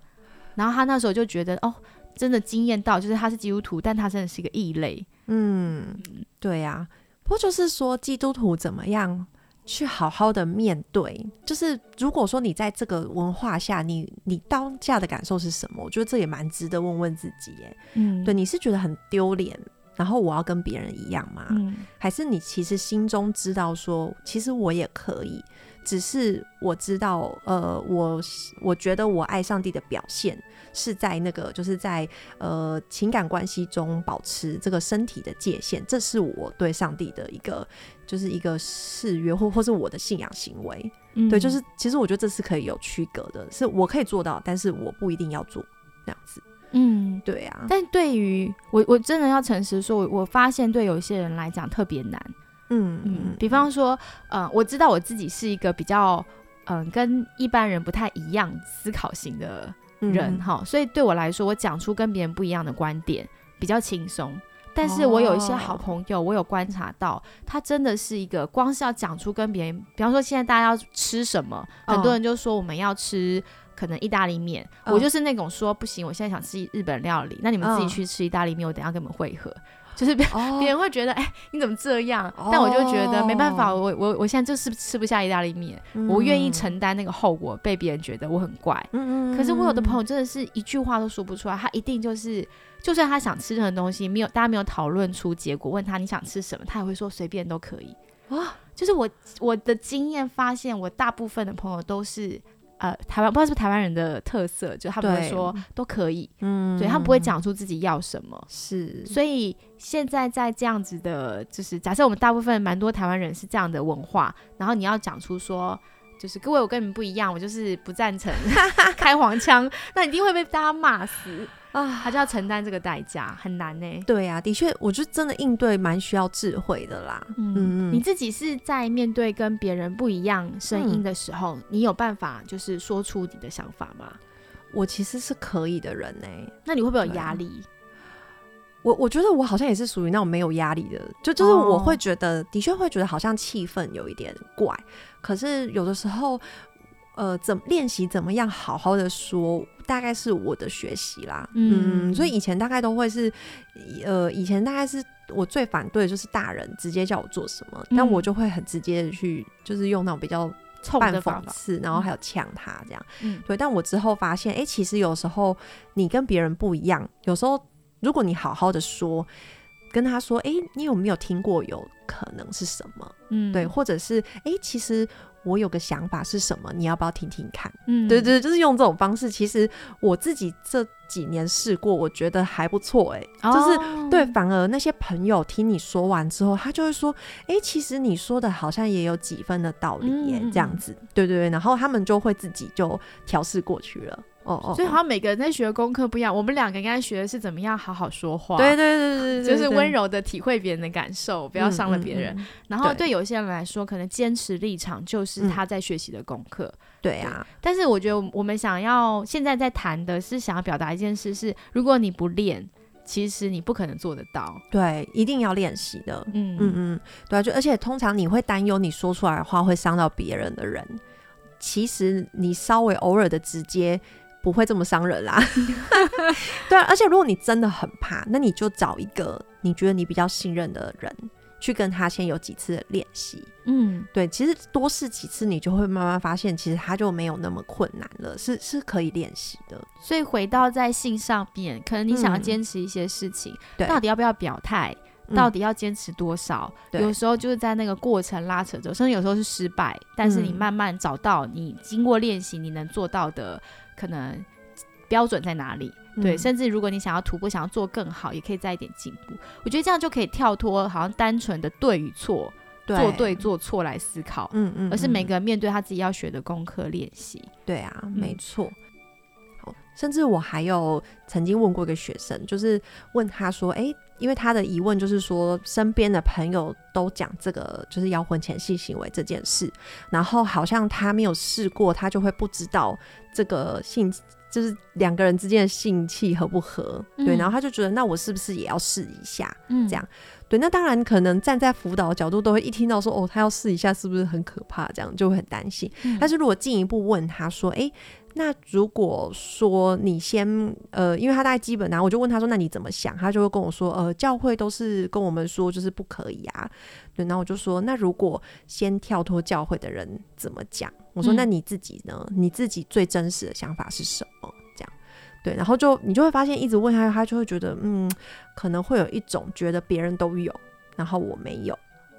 [0.54, 1.74] 然后他那时候就觉得哦，
[2.16, 5.06] 真的惊艳到，就是他是基督徒，但他真的是一个异类。
[5.26, 5.94] 嗯，
[6.40, 6.86] 对呀，
[7.22, 9.26] 不过就是说基督徒怎么样？
[9.66, 15.82] 去好好的面对，就是如果说你在这个文化下，你你当下的感受是什么？
[15.84, 17.76] 我觉得这也蛮值得问问自己耶。
[17.94, 19.58] 嗯，对，你是觉得很丢脸，
[19.96, 21.46] 然后我要跟别人一样吗？
[21.50, 25.42] 嗯，还是你其实心中知道说，其实我也可以。
[25.84, 28.20] 只是我知道，呃，我
[28.60, 30.36] 我觉得我爱上帝的表现
[30.72, 37.64] 是在那个，就是在呃情感关系中保持这个身体的界限，这是我对上帝的一个，
[38.06, 40.92] 就是一个誓约或或是我的信仰行为。
[41.30, 45.64] 对，就是其实我觉得这是可以有区隔的，是我可以做到，但是我不一定要做
[46.04, 46.42] 这样子。
[46.72, 47.64] 嗯，对啊。
[47.68, 52.20] 但对于我，我真的要诚实说，我发现对有一些人来讲特别难。
[52.68, 56.22] 嗯嗯，比方说，呃，我知道我自己是一个比较，
[56.64, 63.26] 嗯，跟一般人不太一样思考型的人哈，所以对我来说，我讲出跟别人不一样的观点
[63.58, 64.38] 比较轻松。
[64.76, 73.42] 但是我有一些好朋友，我有观察到，他真的是一个光是要讲出跟别人，比方说现在大家要吃什么，很多人就说我们要吃
[73.74, 79.50] 可能意大利面，我就是那种说不行，我现在想吃日本料理，那你们自己去吃意大利面，我等下跟你们会合。
[79.96, 80.24] 就是别
[80.60, 82.32] 别人会觉得，哎，你怎么这样？
[82.52, 88.86] 但我就觉得没办法，我我我现在就是吃不下意大利面，我愿意承担那个后果，被别人觉得我很怪。
[88.92, 89.36] 嗯嗯。
[89.36, 92.46] 可是我有的朋友真的是一句话都说不出来，他一定就是，
[92.82, 97.96] 就算他想吃任何东西，没有大家没有讨论出结果，问他你想吃什么，他也会说随便都可以。
[98.28, 99.08] 啊，就是我
[99.40, 102.40] 我的经验发现，我大部分的朋友都是。
[102.78, 115.78] 呃，台湾不知道是不是台湾人的特色，就他们会说都可以，嗯，对他们不会讲出自己要什么，是，所以现在在这样子的，就是假设我们大部分蛮多台湾人是这样的文化，然后你要讲出说，
[116.20, 118.32] 就是各位我跟你们不一样，我就是不赞成
[118.96, 121.48] 开黄腔，那一定会被大家骂死。
[121.76, 124.00] 啊，他就要承担这个代价，很难呢。
[124.06, 127.22] 对呀，的确，我觉得真的应对蛮需要智慧的啦。
[127.36, 134.10] 嗯嗯，你自己是在面对跟别人不一样声音的时候，你有办法就是说出你的想法吗？
[134.72, 136.26] 我其实是可以的人呢。
[136.64, 137.60] 那你会不会有压力？
[138.80, 144.74] 我我觉得我好像也是属于那种没有压力的，就就是我会觉得，的确会觉得好像气氛有一点怪，
[145.20, 146.40] 可是有的时候。
[147.16, 151.48] 呃，怎练习怎么样好好的说，大概是我的学习啦。
[151.54, 153.32] 嗯，所以以前大概都会是，
[154.04, 160.46] 呃，以前大概是我最反对的就是大人直接叫我做什么，但我就会很直接的去，就是用那种比较
[161.00, 163.06] 半讽刺，然后还有呛他这样。
[163.22, 163.56] 嗯，对。
[163.56, 165.56] 但我之后发现，哎，其实有时候
[165.94, 167.58] 你跟别人不一样，有时候
[168.00, 169.26] 如果你好好的说，
[169.90, 173.10] 跟他说，哎，你有没有听过有可能是什么？
[173.30, 175.08] 嗯，对，或者是，哎，其实。
[175.46, 176.70] 我有个想法是什么？
[176.74, 177.72] 你要不要听听看？
[177.86, 179.30] 嗯，对对，就是用这种方式。
[179.30, 179.70] 其实
[180.00, 183.14] 我自己这几年试过，我觉得还不错。
[183.14, 187.14] 哎，就是对，反而那些朋友听你说完之后，他就会说
[187.46, 194.18] ：“哎，其实你说的好像也有几分的道理耶。”这样子，对对对，然后他们就会自己就调试过去了。
[194.46, 196.34] 哦哦，所以好像每个人在学的功课不一样。
[196.34, 202.36] 我们两个应该学的是怎么样好好说话，对对对对就是温柔的体会别人的感受，不要伤了别人。
[202.68, 206.72] 然后对有些人来说，可能坚持立场就是他在学习的功课。
[207.02, 212.68] 对啊，但是我觉得我们想要现在在谈的是想要表达一件事，是如果你不练，
[213.04, 214.60] 其实你不可能做得到。
[214.70, 216.26] 对，一定要练习的。
[216.34, 220.84] 嗯嗯嗯，对啊，就而且通常你会担忧你说出来的话会伤到别人的人，
[221.60, 224.00] 其实你稍微偶尔的直接。
[224.46, 225.42] 不会这么伤人啦，
[226.70, 231.12] 对啊，而且如果你真的很怕，那你就找一个你觉得你比较信任的人，
[231.58, 233.42] 去跟他先有几次练习。
[233.64, 239.84] 嗯，对，其实多试几次，你就会慢慢发现，其实他就没有那么困难了，是是可以练习的。
[240.00, 243.52] 所以回到在性上面，可能你想要坚持一些事情，
[243.88, 244.94] 到底要不要表态，
[245.34, 253.60] 到底要坚持多少，有时候就是在那个过程拉扯着，甚至有时候是失败，但是你慢慢找到你经过练习你能做到的。
[253.96, 254.44] 可能
[255.08, 255.92] 标准在哪里？
[256.22, 259.34] 对，甚至如果你想要徒步，想要做更好，也可以再一点进步。
[259.64, 262.52] 我觉得这样就可以跳脱，好像单纯的对与错、
[262.86, 267.42] 做对做错来思考，嗯嗯，而是每个人面对他自己要学的功课练习。
[267.66, 268.72] 对啊，没错。
[269.62, 272.80] 好，甚至我还有曾经问过一个学生，就是
[273.12, 279.70] 问他说：“哎，因为他的疑问就是说，身边的朋友都讲这个就是要婚前性行为这件事，
[280.10, 282.98] 然后好像他没有试过，他就会不知道。”
[283.34, 284.10] 这个性
[284.50, 289.54] 就是两个人之间的性气合不合，对，然后他就觉得那我是不是也要试一下？
[289.68, 290.08] 嗯，这样，
[290.48, 294.88] 对，那当然可能站在辅导角度都会一听到说哦，他要试一下，是不是很可怕？
[294.94, 295.90] 这样就会很担心。
[296.18, 297.92] 但是如果进一步问他说，哎。
[298.38, 300.46] 那如果说你先
[300.90, 306.70] 呃，因为他大概基本，然后我就问他说：“那你怎么想？”他就会跟我说：“呃，教会都是跟我们说就是不可以啊。”
[307.16, 310.06] 对，然后我就说：“那如果先跳脱教会的人
[310.36, 312.26] 怎么讲？”我说：“那你自己呢？
[312.30, 314.92] 你自己最真实的想法是什么？”这样，
[315.42, 318.06] 对，然后就你就会发现，一直问他，他就会觉得，嗯，
[318.54, 320.54] 可能会有一种觉得别人都有，
[320.94, 321.74] 然后我没有，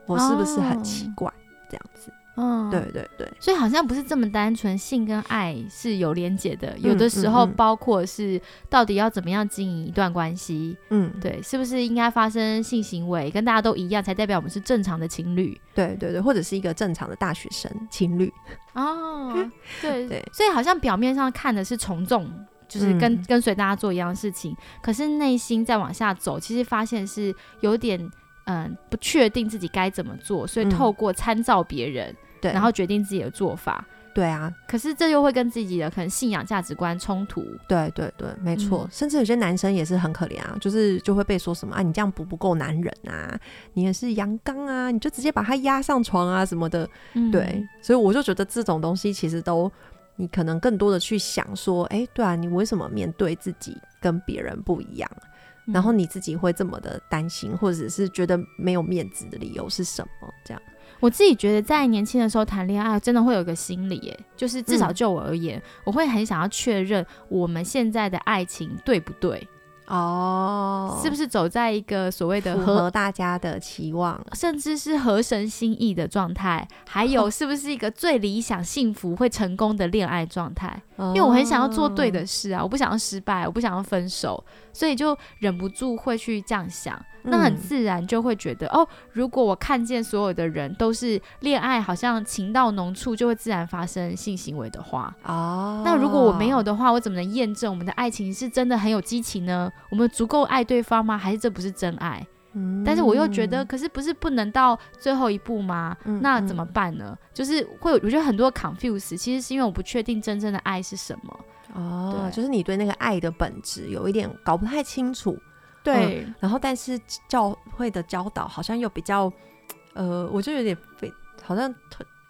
[0.08, 1.32] 我是不是很奇怪？
[1.70, 2.12] 这样子。
[2.40, 6.78] 嗯，对对对，所以好像不是这么单纯，性跟爱是有连结的。
[6.78, 15.60] 有的时候，包括是到底要怎么样经营一段关系，嗯，对，是不是应该发生性行为，跟大家都一样，才代表我们是正常的情侣？
[15.74, 18.32] 对对对，或者是一个正常的大学生情侣。
[18.74, 19.34] 哦，
[19.82, 22.32] 对 对，所以好像表面上看的是从众，
[22.68, 28.00] 就是跟跟随大家做一样的事情，可是内心再往下走，其实发现是有点
[28.46, 32.16] 嗯不确定自己该怎么做，所以透过参照别人。
[32.42, 33.86] 对，然后决定自己的做法。
[34.14, 37.46] 对啊，可是这又会跟自己的可能信仰价值观冲突。
[37.68, 38.90] 对对对，没错。
[38.92, 43.40] 甚至有些男生也是很可怜啊，就是就会被说什么啊，你这样不不够男人啊，
[43.74, 46.90] 你也是阳刚啊，你就直接把他压上床啊什么的。
[47.32, 49.72] 对，所以我就觉得这种东西其实都，
[50.16, 55.08] 你可能更多的去想说，哎，对啊，你为什么面对自己跟别人不一样？
[55.68, 60.28] 然后你自己会这么的担心，或者是觉得没有面子的理由是什么？
[60.44, 60.64] 这样。
[61.00, 69.48] 我自己觉得，在年轻的时候谈恋爱，真的会有一个心理，耶，就是至少就我而言，我会很想要确认我们现在的爱情对不对。
[69.88, 76.68] 哦，是不是走在一个所谓的符合大家的期望，甚至是合神心意的状态？
[76.86, 80.82] 还有， 是不是一个最理想、幸福、会成功的恋爱状态？
[80.98, 84.44] 因为我很想要做对的事啊，我不想要失败，我不想要分手，
[84.74, 87.00] 所以就忍不住会去这样想。
[87.30, 99.70] 那很自然就会觉得，哦，如果我看见所有的人都是恋爱，好像情到浓处就会自然发生性行为的话，哦，那如果我没有的话，我怎么能验证我们的爱情是真的很有激情呢？
[99.90, 101.18] 我们足够爱对方吗？
[101.18, 102.26] 还是这不是真爱？
[102.86, 105.96] 但是我又觉得，可是不是不能到最后一步吗？
[106.22, 107.18] 那怎么办呢？
[107.34, 111.40] 就是会，我觉得很多 confuse，其实是因为我不确定真正的爱是什么。
[111.74, 115.38] 哦，就是你对那个爱的本质有一点搞不太清楚。
[115.84, 117.00] 对，然后但是
[117.30, 119.32] 教会的教导好像又比较，
[119.94, 121.12] 呃，我就有点被
[121.44, 121.74] 好像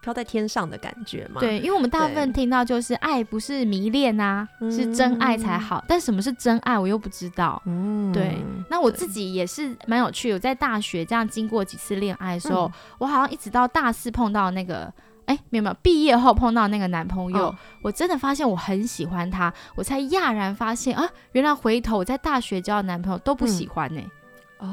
[0.02, 1.40] 飘在天上的感觉嘛。
[1.40, 5.84] 对，因为我们大部分听到就是爱不是迷恋啊，是真爱才好。
[5.88, 7.62] 但什么是真爱，我又不知道。
[7.66, 8.38] 嗯，对。
[8.70, 14.92] 那我自己也是蛮有趣，我在大学这样经过几次恋爱的时候，我好像一直到大四碰到那个。
[15.28, 24.02] 哎，没有没有，毕业后碰到那个男朋友，我真的发现我很喜欢他，我才讶然发现啊，原来回头我在大学交的男朋友都不喜欢呢，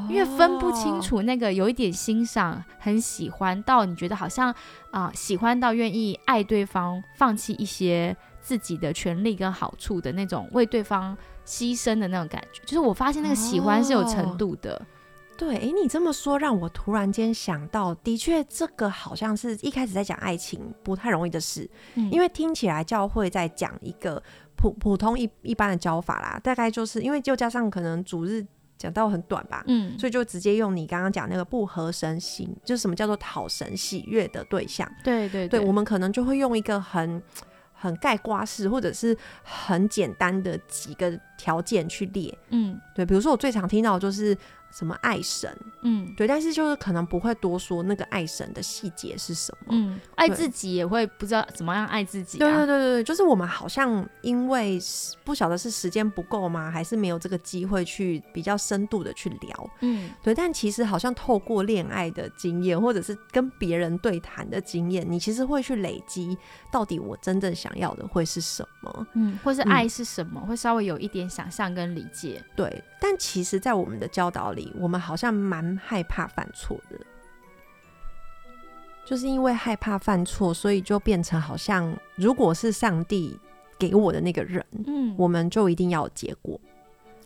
[0.09, 4.55] 因为分不清楚那个有一点欣赏、很喜欢到你觉得好像
[4.91, 11.16] 啊喜欢到愿意爱对方、放弃一些自己的权利跟好处的那种为对方
[11.47, 14.80] 牺牲的那种感觉，就是我发现那个喜欢是有程度的。
[15.37, 21.68] 对，哎，你这么说让我突然间想到，的确，这个好像是一开始在讲爱情不太容易的事，
[22.12, 24.22] 因为听起来教会在讲一个
[24.57, 28.47] 普普通一一般的教法啦，大概就是因为就加上可能主日
[28.85, 37.22] 讲到很短吧，嗯，所以就直接用你刚刚讲那个不合神心，就是什么叫做讨神喜悦的对象，对对对，我们可能就会用一个很
[37.72, 44.37] 很盖瓜式或者是很简单的几个条件去列，嗯，对，比如说我最常听到就是。
[44.75, 45.57] 什么爱神？
[45.83, 49.68] 嗯，对，但是就是可能不会多说那个爱神的细节是什么。
[49.70, 52.39] 嗯，爱自己也会不知道怎么样爱自己。
[52.39, 54.81] 对对对对对，就是我们好像因为
[55.22, 59.70] 不晓得是时间不够吗，还是没有这个机会去比较深度的去聊。
[59.81, 66.37] 嗯，对，但其实好像透过恋爱的经验，或者是跟别人对谈的经验，你其实会去累积
[66.72, 69.07] 到底我真正想要的会是什么。
[69.14, 72.43] 嗯，或是爱是什么，会稍微有一点想象跟理解。
[72.57, 74.64] 对，但其实，在我们的教导里。
[74.79, 76.99] 我们好像蛮害怕犯错的，
[79.05, 83.39] 就是因为害怕犯错，所以就变成好像，如果是上帝
[83.79, 86.61] 给我的那个人，嗯，我们就一定要有结果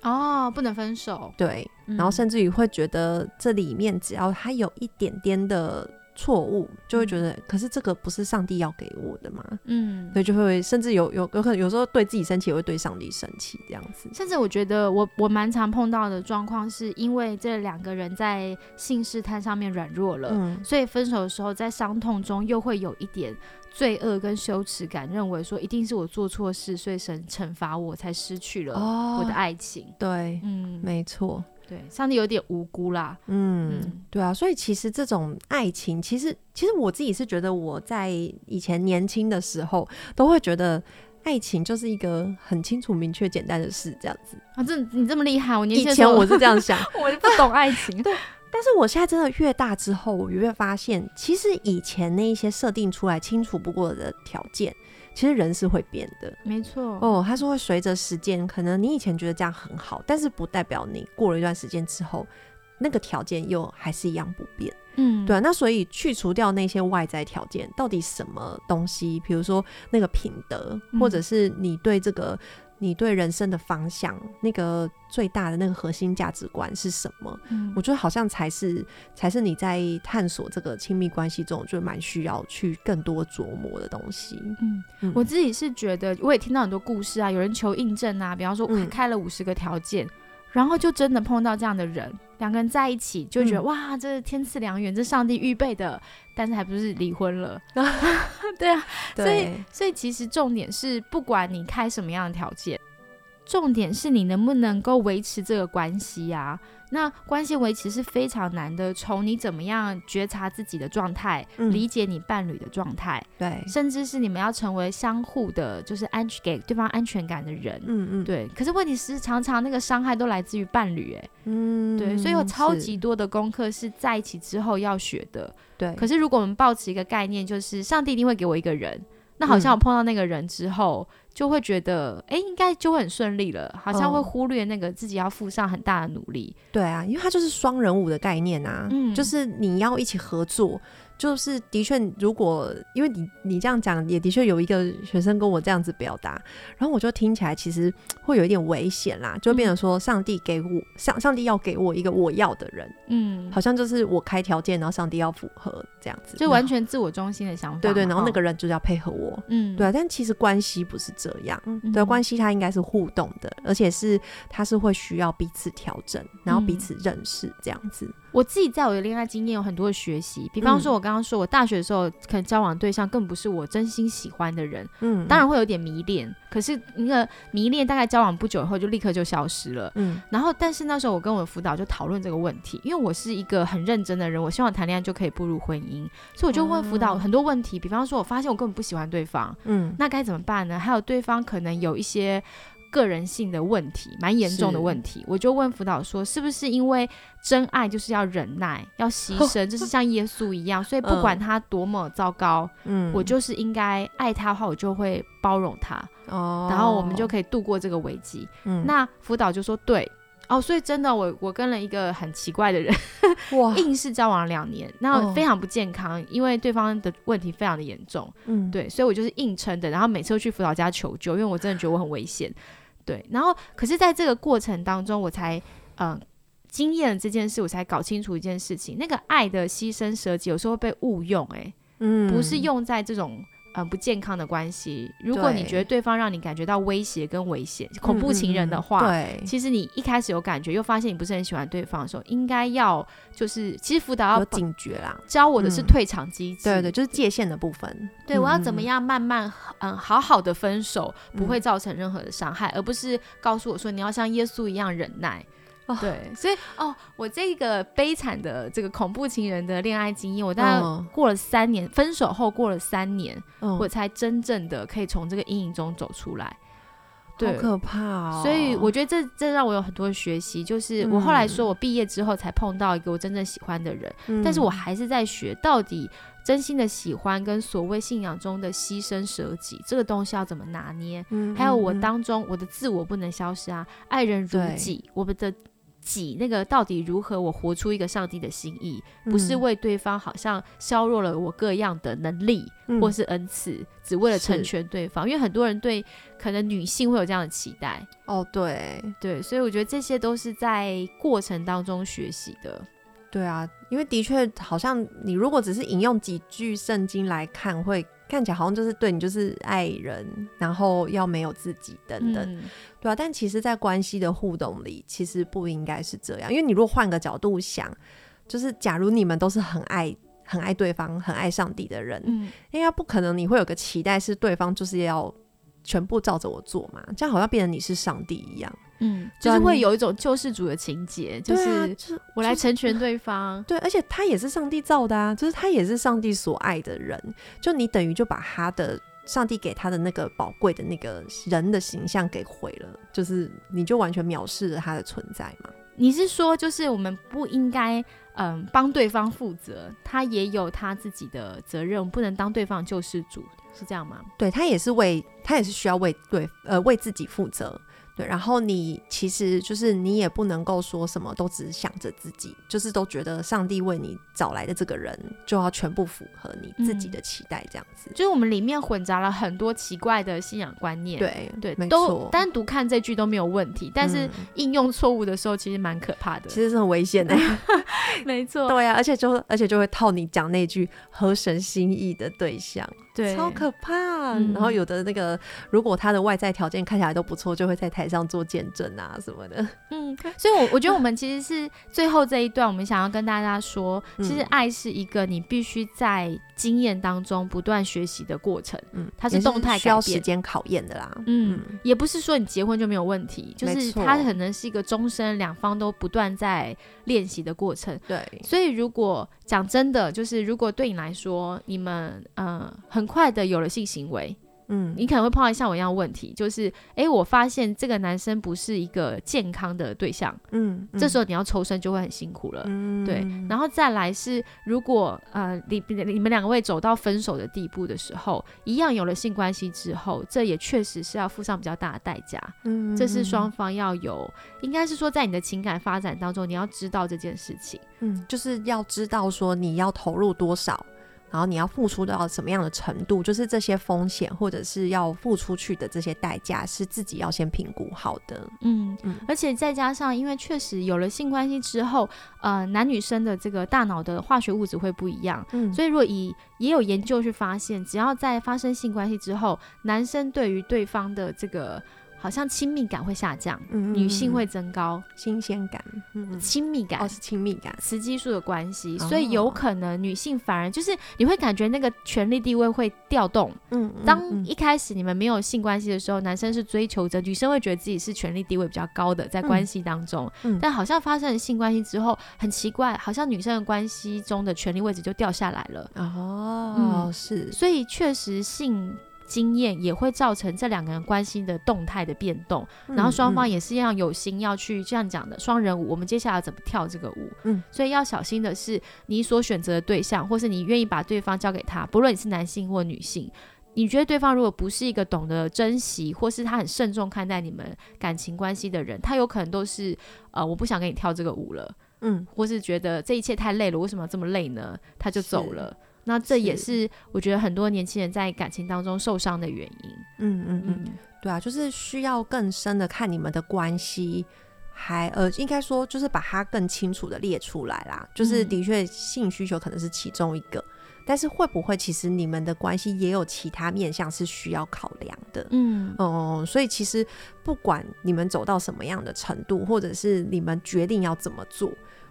[0.03, 1.33] 哦，不能分手。
[1.37, 5.91] 对，然后甚至于会觉得这里面只要他有一点点的。
[6.21, 9.45] 错误就会觉得，可是这个不是上帝要给我的嘛？
[9.67, 14.09] 嗯，所以就会甚至有有有可能有时候对自己生气，也会对上帝生气这样子。
[14.13, 23.33] 甚至我觉得我我蛮常碰到的状况，是因为这两个人在性试探上面软弱了，所以分手的时候在伤痛中又会有一点
[23.71, 29.87] 罪恶跟羞耻感，认为说一定是我做错事，所以神惩罚我才失去了我的爱情。
[29.97, 31.45] 对，嗯，没错。
[31.69, 33.17] 对，上帝有点无辜啦。
[33.27, 38.09] 嗯，对啊，所以其实这种爱情，其实其实我自己是觉得，我在
[38.47, 40.83] 以前年轻的时候，都会觉得
[41.25, 44.39] 爱情就是一个很清楚、明确、简单的事，这样子。
[44.55, 48.03] 啊，这你这么厉害，我以前我是这样想， 我就不懂爱情。
[48.03, 48.15] 对，
[48.51, 54.75] 但是我现在真的越大之后，我越发现，其实以前那一些设定出来清楚不过的条件。
[55.15, 62.27] 其实人是会变的，没错哦，他说会随着时间，可能你以前觉得这样很好，但是不代表你过了一段时间之后，
[62.79, 64.73] 那个条件又还是一样不变。
[64.97, 69.21] 嗯，对啊，那所以去除掉那些外在条件，到底什么东西？
[69.21, 72.39] 比如说那个品德，或者是你对这个。
[72.79, 77.39] 你对人生的方向，那个最大的那个核心价值观是什么？
[77.51, 84.41] 嗯，我觉得好像才是才是你在探索这个亲密关系中，就蛮需要去更多琢磨的东西。
[85.01, 90.07] 嗯，我自己是觉得，我也听到很多故事啊，有人求印证啊，比方说开了五十个条件。
[90.53, 96.01] 然后就真的碰到这样的人，两个人在一起就觉得哇，这是天赐良缘，这上帝预备的，
[96.35, 97.61] 但是还不是离婚了？
[98.59, 98.85] 对啊，
[99.15, 102.81] 所以所以其实重点是，不管你开什么样的条件，
[103.45, 106.59] 重点是你能不能够维持这个关系啊。
[106.91, 118.49] 那关系维持是非常难的，从你怎么样觉察自己的状态，理解你伴侣的状态，对，甚至是你们要成为相互的，就是安全给对方安全感的人，嗯嗯，对。
[118.57, 125.95] 可是问题是，常常那个伤害都来自于伴侣，哎，嗯，对，所以有超级多的功课是在一起之后要学的，对。
[125.95, 129.01] 可是如果我们抱持一个概念，就是上帝一定会给我一个人。
[129.41, 131.09] 那好像我碰到那个人之后，
[131.39, 136.53] 就会觉得，哎，应该就会很顺利了，好像会忽略那个自己要付上很大的努力。
[136.73, 140.81] 对啊，因为它就是双人舞的概念啊，就是你要一起合作。
[141.19, 146.41] 就是的确，如果因为你你这样讲，也的确有一个学生跟我这样子表达，
[146.77, 147.93] 然后我就听起来其实
[148.23, 161.61] 会有一点危险啦，就变成说上帝给我上上帝要给我一个我要的人，嗯，好像就是我开条件，然后上帝要符合这样子，就完全自我中心的想法，对对，然后那个人就是要配合我，嗯，对啊，但其实关系不是这样，
[161.93, 168.09] 对，关系它应该是互动的，而且是它是会需要彼此调整，然后彼此认识这样子。
[168.31, 190.79] 我自己在我的恋爱经验有很多的学习，比方说，我刚刚说我大学的时候，可能交往对象更不是我真心喜欢的人，嗯，当然会有点迷恋，可是那个迷恋大概交往不久以后就立刻就消失了，嗯，然后但是那时候我跟我的辅导就讨论这个问题，因为我是一个很认真的人，我希望谈恋爱就可以步入婚姻，所以我就问辅导很多问题，比方说，我发现我根本不喜欢对方，嗯，那该怎么办呢？
[190.79, 192.43] 还有对方可能有一些。
[192.91, 197.09] 个人性的问题，蛮严重的问题，我就问辅导说，是不是因为
[197.43, 205.97] 真爱就是要忍耐，要牺 牲，就是像耶稣一样，所以不管他多么糟糕，嗯，我就是应该爱他的话，我就会包容他，
[206.29, 208.49] 哦，然后我们就可以度过这个危机。
[208.65, 210.11] 嗯，那辅导就说对。
[210.49, 212.95] 哦，所以真的，我我跟了一个很奇怪的人，
[213.53, 222.53] 哇，硬是交往了两年，那非常不健康，因为对方的问题非常的严重，嗯，对，所以我就是硬撑的，然后每次都去辅导家求救，因为我真的觉得我很危险，
[223.05, 225.61] 对，然后可是在这个过程当中，我才
[225.97, 226.19] 嗯
[226.69, 233.45] 经验了这件事，我才搞清楚一件事情，那个爱的牺牲舍己有时候会被误用，哎，嗯，不是用在这种。
[233.73, 235.11] 呃不健康的关系。
[235.21, 248.11] 如果你觉得对方让你感觉到威胁跟危险，恐怖情人的话，对，其实你一开始有感觉，又发现你不是很喜欢对方的时候，应该要就是其实辅导要警觉啦，教我的是退场机制，对对，就是界限的部分。
[248.27, 255.45] 对我要怎么样慢慢嗯好好的分手，不会造成任何的伤害，而不是告诉我说你要像耶稣一样忍耐。
[256.01, 266.57] 对，所以哦，我这个悲惨的这个恐怖情人的恋爱经验，我大概过了三年，分手后过了三年，我才真正的可以从这个阴影中走出来。
[267.41, 268.41] 好可怕哦！
[268.43, 274.13] 所以我觉得这这让我有很多学习，就是我后来说我毕业之后才碰到一个我真正喜欢的人，
[274.43, 276.11] 但是我还是在学到底
[276.45, 281.25] 真心的喜欢跟所谓信仰中的牺牲舍己这个东西要怎么拿捏，
[281.57, 285.55] 还有我当中我的自我不能消失啊，爱人如己，我们的。
[286.09, 287.41] 己那个到底如何？
[287.41, 292.65] 我活出一个上帝的心意，不是为对方好像削弱了我各样的能力
[293.01, 295.29] 或是恩赐，只为了成全对方。
[295.29, 296.05] 因为很多人对
[296.39, 298.07] 可能女性会有这样的期待。
[298.27, 302.81] 哦，对对，所以我觉得这些都是在过程当中学习的。
[303.31, 308.07] 对啊，因为的确好像你如果只是引用几句圣经来看，会。
[308.29, 310.27] 看起来好像就是对你就是爱人，
[310.59, 312.63] 然后要没有自己等等，
[313.01, 313.17] 对啊。
[313.17, 316.51] 但其实，在关系的互动里，其实不应该是这样。
[316.51, 317.91] 因为你如果换个角度想，
[318.47, 320.15] 就是假如你们都是很爱、
[320.45, 325.35] 很爱对方、很爱上帝的人，嗯，应该不可能你会有个期待是对方就是要
[325.89, 327.03] 全部照着我做嘛？
[327.17, 328.71] 这样好像变成你是上帝一样。
[328.99, 331.97] 嗯，就是会有一种救世主的情节，就是
[332.37, 333.63] 我来成全 对方。
[333.63, 337.19] 对，而且他也是上帝造的啊，就是他也是上帝所爱的人。
[337.63, 345.71] 就你等于就把他的上帝给他的那个宝贵的那个人的形象给毁了，就是你就完全藐视了他的存在嘛？
[345.97, 354.21] 你是说，就是我们不应该嗯帮对方负责，他也有他自己的责任，不能当对方救世主，是这样吗？
[354.37, 357.81] 对他也是为他也是需要为对呃为自己负责。
[358.19, 365.17] 对，然后你其实就是你也不能够说什么都只想着自己，就是都觉得上帝为你找来的这个人
[365.47, 368.11] 就要全部符合你自己的期待，这样子。
[368.13, 377.37] 就是我们里面混杂了很多奇怪的信仰观念，对对，都单独看这句都没有问题，但是应用错误的时候其实蛮可怕的，其实是很危险的。
[378.27, 382.85] 没错，对呀，而且就而且就会套你讲那句合神心意的对象。
[383.15, 383.95] 对，超可怕。
[384.39, 385.39] 然后有的那个，
[385.71, 389.67] 如果他的外在条件看起来都不错，就会在台上做见证啊什么的。
[389.91, 398.81] 嗯，所以，我 我觉得我们其实是最后这一段，我们想要跟大家说，其实爱是一个你必须在经验当中不断学习的过程。
[398.93, 401.17] 嗯，它是动态需要时间考验的啦。
[401.27, 407.99] 嗯，也不是说你结婚就没有问题，就是它可能是一个终身两方都不断在练习的过程。
[408.07, 414.37] 对，所以如果讲真的，就是如果对你来说，你们呃很快的有了性行为。
[414.69, 440.85] 嗯，你可能会碰到像我一样问题，就是，哎，我发现这个男生不是一个健康的对象，嗯，这时候你要抽身就会很辛苦了，嗯，对，然后再来是，如果呃，你你们两位走到分手的地步的时候，一样有了性关系之后，这也确实是要付上比较大的代价，嗯，这是双方要有，应该是说在你的情感发展当中，你要知道这件事情，嗯，就是要知道说你要投入多少。
[441.31, 443.23] 然后你要付出到什么样的程度？
[443.23, 448.49] 就是这些风险，或者是要付出去的这些代价，是自己要先评估好的。
[448.63, 449.15] 嗯嗯。
[449.27, 452.09] 而且再加上，因为确实有了性关系之后，
[452.41, 455.47] 呃，男女生的这个大脑的化学物质会不一样。
[455.53, 455.73] 嗯。
[455.73, 461.83] 所以，如果以也有研究去发现，只要在发生性关系之后，男生对于对方的这个。
[462.21, 465.83] 好像亲密感会下降，女性会增高新鲜感，
[466.41, 473.53] 亲密感哦是亲密感，雌激素的关系，所以有可能女性反而就是你会感觉那个权力地位会调动。
[473.71, 480.31] 嗯，当一开始你们没有性关系的时候，男生是追求者，女生会觉得自己是权力地位比较高的在关系当中。
[480.43, 485.91] 嗯，但好像发生了性关系之后，很奇怪，好像女生的关系中的权力位置就掉下来了。
[485.95, 488.97] 哦，是，所以确实性。
[489.29, 497.31] 经验也会造成这两个人关系的动态的变动，然后双方也是一样有心要去这样讲的双人舞，我们接下来怎么跳这个舞？
[497.45, 503.31] 嗯，所以要小心的是，你所选择的对象，或是你愿意把对方交给他，不论你是男性或女性，
[503.75, 509.97] 你觉得对方如果不是一个懂得珍惜，或是他很慎重看待你们感情关系的人，他有可能都是
[510.31, 511.71] 呃，我不想跟你跳这个舞了，
[512.01, 514.77] 嗯，或是觉得这一切太累了，为什么要这么累呢？
[514.99, 515.77] 他就走了。
[516.09, 519.91] 那这也是我觉得很多年轻人在感情当中受伤的原因。
[520.21, 520.85] 嗯嗯嗯，
[521.21, 524.25] 对啊，就是需要更深的看你们的关系，
[524.73, 528.09] 还呃，应该说就是把它更清楚的列出来啦。
[528.15, 530.65] 就是的确性需求可能是其中一个，
[531.07, 535.47] 但是会不会其实你们的关系也有其他面向是需要考量的？
[535.51, 537.07] 嗯哦，所以其实
[537.45, 541.71] 不管你们走到什么样的程度，或者是你们决定要怎么做。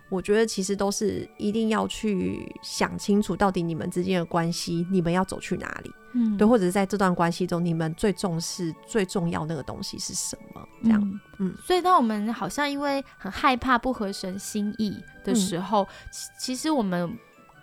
[0.09, 5.91] 我觉得其实都是一定要去想清楚，到底你们之间的关系，你们要走去哪里？
[6.13, 10.67] 嗯，对，或者是在这段关系中，你们最重视、最重要那个东西是什么？
[10.81, 11.53] 这样，嗯。
[11.61, 15.87] 所以，当我们好像因为很害怕不合神心意的时候，
[16.39, 17.11] 其实我们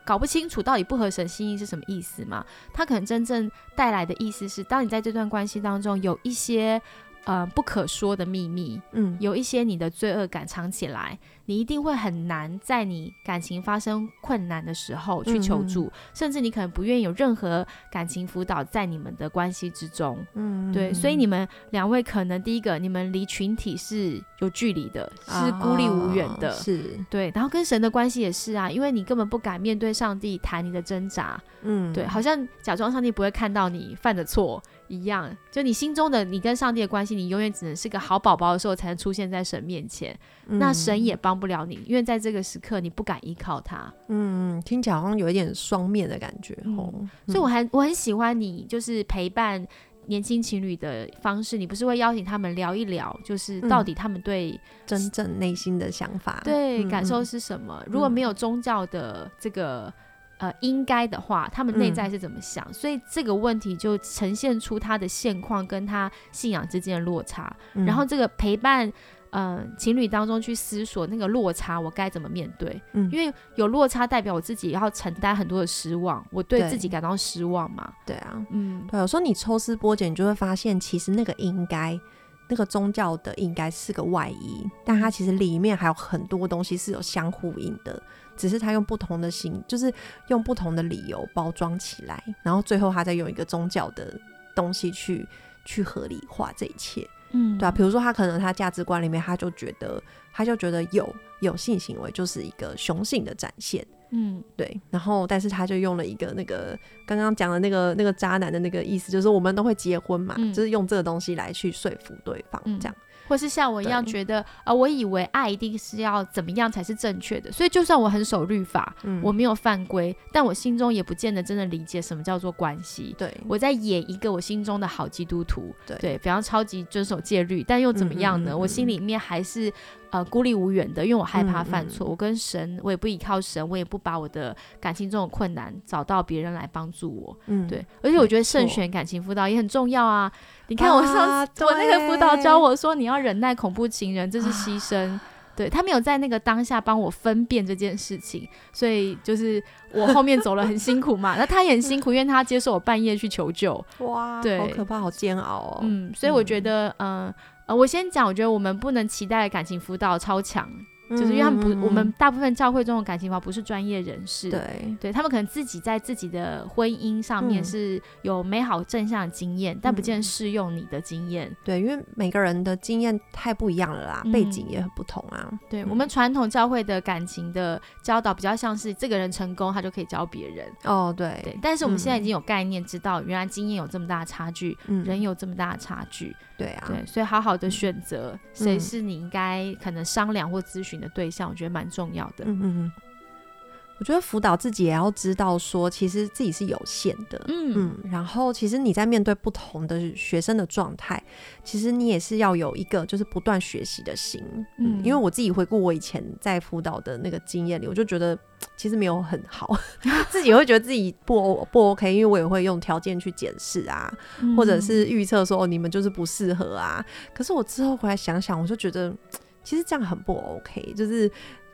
[0.05, 2.45] 搞不清楚到底不合神心意是什么意思嘛？
[2.73, 6.81] 它可能真正带来的意思是，当你在这段关系当中有一些。
[7.25, 26.99] 呃，不可说的秘密，嗯，有一些你的罪恶感藏起来，你一定会很难在你感情发生困难的时候去求助，甚至你可能不愿意有任何感情辅导在你们的关系之中，嗯，对，所以你们两位可能第一个，你们离群体是有距离的，是孤立无援的，是。
[27.09, 34.63] 对，然后跟神的关系也是啊，因为你根本不敢面对上帝谈你的挣扎，嗯，对，好像假装上帝不会看到你犯的错。
[34.89, 40.17] 一样，就你心中的你跟上帝的关系，你永远只能是个好宝宝的时候才能出现在神面前。
[40.47, 43.93] 那神也帮不了你，因为在这个时刻你不敢依靠他。
[44.09, 46.93] 嗯，听起来好像有一点双面的感觉哦。
[47.27, 49.67] 所以我还我很喜欢你，就是陪伴
[50.07, 51.57] 年轻情侣的方式。
[51.57, 57.83] 你不是会邀请他们聊一聊，就是到底他们对真正内心的想法、对感受是什么？
[57.87, 59.93] 如果没有宗教的这个。
[60.39, 62.73] 呃，应该的话，他们内在是怎么想？
[62.73, 67.55] 所以这个问题就呈现出他的现况跟他信仰之间的落差。
[67.73, 68.93] 然后这个陪伴，
[69.31, 72.83] 呃，情侣当中去思索那个落差，我该怎么面对？
[72.93, 77.93] 嗯，因为有落差，代表我自己要承担很多的失望，我对自己感到失望嘛。
[78.05, 78.99] 对啊，嗯，对。
[78.99, 81.99] 有时候你抽丝剥茧，你就会发现，其实那个应该。
[82.47, 88.01] 那个宗教的应该是个外衣，但它其实里面还有很多东西是有相呼应的，
[88.37, 89.93] 只是他用不同的形，就是
[90.29, 94.13] 用不同的理由包装起来，然后最后他再用一个宗教的
[94.55, 95.27] 东西去
[95.65, 103.87] 去合理化这一切，嗯，对啊，比如说他可能他价值观里面他就觉得他就觉得有有性行为就是一个雄性的展现。
[104.17, 112.95] 嗯，对，然后但是他就用了一个那个刚刚讲的那个那个渣男的那个意思，就是我们都会结婚嘛，就是用这个东西来去说服对方，这样。
[113.29, 123.15] 或是像我一样觉得，呃，我以为爱一定是要怎么样才是正确的，所以就算我很守律法，我没有犯规，但我心中也不见得真的理解什么叫做关系。
[123.19, 128.57] 对，我在演一个我心中的好基督徒，对，比方超级遵守戒律，但又怎么样呢？
[128.57, 129.73] 我心里面还是
[130.15, 132.07] 呃孤立无援的，因为我害怕犯错。
[132.07, 137.37] 我跟神，我也不依靠神，我也不把我的感情中的困难找到别人来帮助我。
[137.47, 140.31] 嗯，对，而且我觉得慎选感情辅导也很重要啊。
[140.69, 145.19] 你看，我上次我那个辅导教我说，你要忍耐恐怖情人，这是牺牲。
[145.57, 149.63] 对他没有在那个当下帮我分辨这件事情，所以就是
[149.93, 151.37] 我后面走了很辛苦嘛。
[151.39, 153.85] 那他也很辛苦，因为他接受我半夜去求救。
[153.99, 155.79] 哇，对，好可怕，好煎熬哦。
[155.83, 157.35] 嗯，所以我觉得，嗯呃，
[157.67, 160.69] 我先讲，我觉得我们不能期待感情辅导超强。
[161.11, 171.55] 就是因为他们不，我们大部分教会中的感情法不是专业人士，对，对他们可能自己在自己的婚姻上面是有美好正向的经验，但不见适用你的经验。
[171.63, 175.51] 对，因为每个人的经验太不一样了啦，背景也很不同啊。
[175.69, 180.67] 对我们传统教会的感情的教导比较像是这个人成功，他就可以教别人。
[180.85, 181.59] 哦，对，对。
[181.61, 186.35] 但是我们现在已经有概念，知道原来经验有这么大的差距，人有这么大的差距。
[186.57, 192.45] 对啊，对，所以好好的选择谁是你应该可能商量或咨询的对象，我觉得蛮重要的。
[192.45, 192.93] 嗯嗯嗯。
[194.01, 201.23] 我觉得辅导自己也要知道，说其实自己是有限的，嗯嗯，然后其实你在面对不同的学生的状态，
[201.63, 204.43] 其实你也是要有一个就是不断学习的心，
[204.81, 208.37] 嗯，因为我自己回顾我以前在辅导的那个经验里，我就觉得
[208.77, 209.79] 其实没有很好，
[210.29, 214.13] 自己会觉得自己不不 OK，因为我也会用条件去检视啊，
[214.57, 219.15] 或者是预测说哦你们就是不适合啊，可是我之后回来想想，我就觉得
[219.65, 221.29] 其实这样很不 OK，就是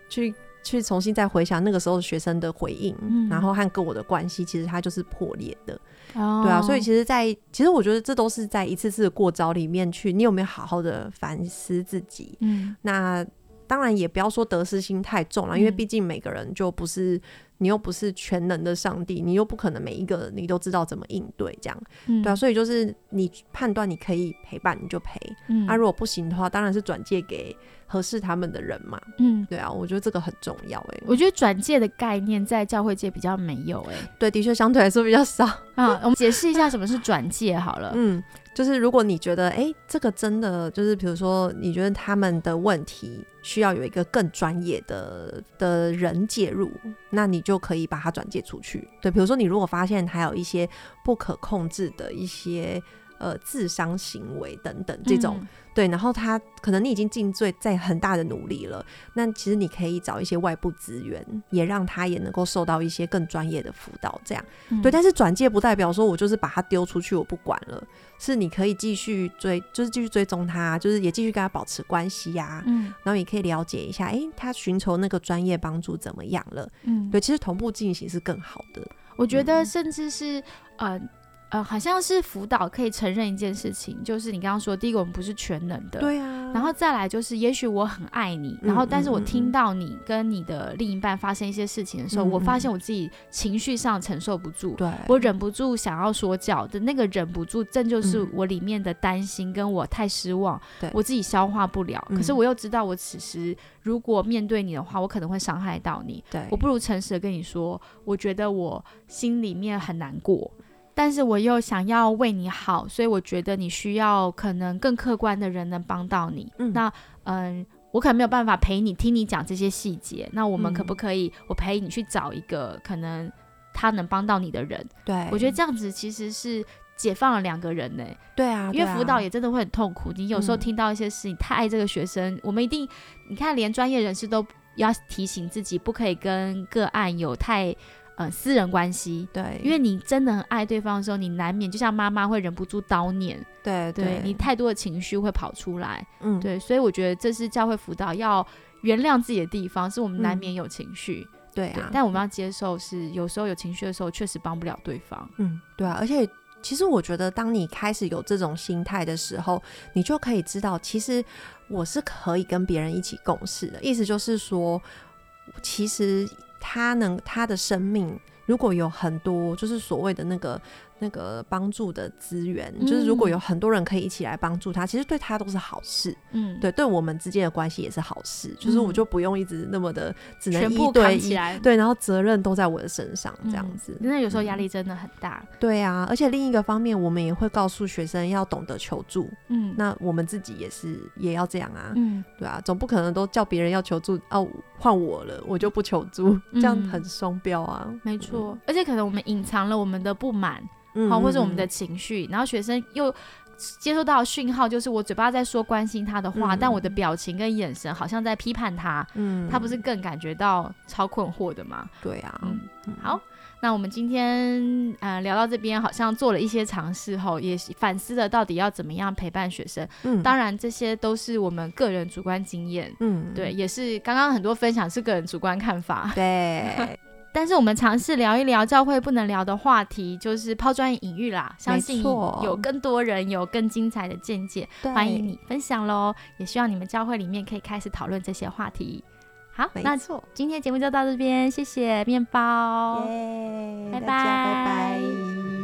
[0.08, 0.34] 去。
[0.62, 2.94] 去重新再回想那个时候学生的回应，
[3.30, 5.72] 然后和跟我的关系，其实它就是破裂的，
[6.12, 12.36] 对啊，所以其实，在其实我觉得这都是在一次次的过招里面去，你有没有好好的反思自己？
[12.42, 13.26] 嗯，那
[13.66, 17.18] 当然也不要说得失心太重了，因为毕竟每个人就不是。
[17.62, 27.54] 你又不是全能的上帝，你又不可能每一个你都知道怎么应对，这样，对啊，所以就是你判断你可以陪伴，你就陪，嗯，啊，如果不行的话，当然是转借给
[27.92, 38.22] 合适他们的人嘛，嗯，对啊，我觉得这个很重要，哎，我觉得转介的概念在教会界比较没有，哎，对，的确相对来说比较少 啊，我们解释一下什么是转介好了， 嗯。
[38.52, 46.68] 就是如果你觉得，哎，这个真的就是，比如说，你觉得他们的问题需要有一个更专业的的人介入，
[47.10, 48.86] 那你就可以把它转介出去。
[49.00, 50.68] 对，比如说你如果发现还有一些
[51.04, 52.82] 不可控制的一些。
[53.20, 64.42] 呃，自伤行为等等这种，对，然后他可能你已经尽最在很大的努力了，那其实你可以找一些外部资源，也让他也能够受到一些更专业的辅导，这样，
[64.82, 64.90] 对。
[64.90, 67.86] 但是转介不代表说我就是把他丢出去，我不管了，
[68.18, 78.80] 是你可以继续追，就是继续追踪他，就是也继续跟他保持关系呀，嗯，然后也可以了解一下，哎，他寻求那个专业帮助怎么样了，嗯，对，其实同步进行是更好的，
[79.14, 80.42] 我觉得甚至是
[80.78, 80.98] 呃。
[81.50, 86.50] 呃，好像是辅导可以承认一件事情，就是你刚刚说，第一个我们不是全能的，对啊。
[86.52, 100.60] 然后再来就是，也许我很爱你，然后但是我听到你跟你的另一半发生一些事情的时候，我发现我自己情绪上承受不住，对我忍不住想要说教的那个忍不住，正就是我里面的担心，跟我太失望，
[100.92, 102.04] 我自己消化不了。
[102.10, 110.48] 可是我又知道，我此时如果面对你的话，我可能会伤害到你，对我不如诚实的跟你说，我觉得我心里面很难过。
[111.02, 116.52] 但是我又想要为你好，所以我觉得你需要可能更客观的人能帮到你。
[116.74, 116.92] 那
[117.24, 120.28] 嗯，我可能没有办法陪你听你讲这些细节。
[120.34, 123.32] 那我们可不可以，我陪你去找一个可能
[123.72, 124.86] 他能帮到你的人？
[125.02, 126.62] 对，我觉得这样子其实是
[126.96, 128.04] 解放了两个人呢。
[128.36, 130.12] 对啊，因为辅导也真的会很痛苦。
[130.14, 132.86] 你有时候听到一些事，你太爱这个学生，我们一定，
[133.30, 134.46] 你看连专业人士都
[134.76, 137.74] 要提醒自己，不可以跟个案有太。
[138.20, 148.46] 呃，私人关系，对，因为你真的很爱对方的时候，你难免就像妈妈会忍不住叨念，对，对你太多的情绪会跑出来，嗯，对，所以我觉得这是教会辅导要
[148.82, 152.20] 原谅自己的地方，是我们难免有情绪，对啊，但我们。
[152.20, 156.28] 要接受是有时候有情绪的时候确实帮不了对方，嗯，对啊，而且
[156.60, 159.62] 其实我觉得当你开始有这种心态的时候，
[159.94, 161.24] 你就可以知道，其实
[161.68, 164.78] 我是可以跟别人一起共事的，意思就是说，
[165.62, 166.28] 其实。
[166.60, 170.60] 他能，他的生命如果有很多，就是所谓的那个。
[171.00, 176.14] 那个帮助的资源，就是如果有很多人可以一起来帮助他，其实对他都是好事。
[176.32, 178.54] 嗯，对，对我们之间的关系也是好事。
[178.60, 183.96] 就是我就不用一直那么的只能一对一，对，然后责任都在我的身上，这样子。
[184.00, 185.44] 那有时候压力真的很大。
[185.58, 189.28] 对啊，而且另一个方面，我们也会告诉学生要懂得求助。
[189.48, 191.92] 嗯，那我们自己也是也要这样啊。
[191.96, 194.46] 嗯，对啊，总不可能都叫别人要求助哦，
[194.78, 197.88] 换我了，我就不求助，这样很双标啊。
[198.02, 200.62] 没错，而且可能我们隐藏了我们的不满。
[201.08, 203.14] 好，或者我们的情绪，然后学生又
[203.78, 211.88] 接收到讯号，就是我嘴巴在说关心他的话，但我的表情跟眼神好像在批判他，嗯，他不是更感觉到超困惑的吗？
[212.02, 212.60] 对啊，嗯，
[213.02, 213.20] 好，
[213.60, 219.86] 那我们今天呃聊到这边，好像做了一些尝试后，也反思了到底要怎么样陪伴学生。
[220.04, 226.98] 嗯，当然这些都是我们个人主观经验，嗯，对，也是刚刚很多分享是个人主观看法，对。
[227.32, 231.54] 但是我们尝试聊一聊教会不能聊的话题，就是抛砖引玉啦。
[231.58, 236.14] 相信有更多人有更精彩的见解，欢迎你分享喽。
[236.38, 239.02] 也希望你们教会里面可以开始讨论这些话题。
[239.52, 239.96] 好，那
[240.32, 243.02] 今天节目就到这边，谢谢面包，
[243.92, 245.59] 拜拜，拜拜。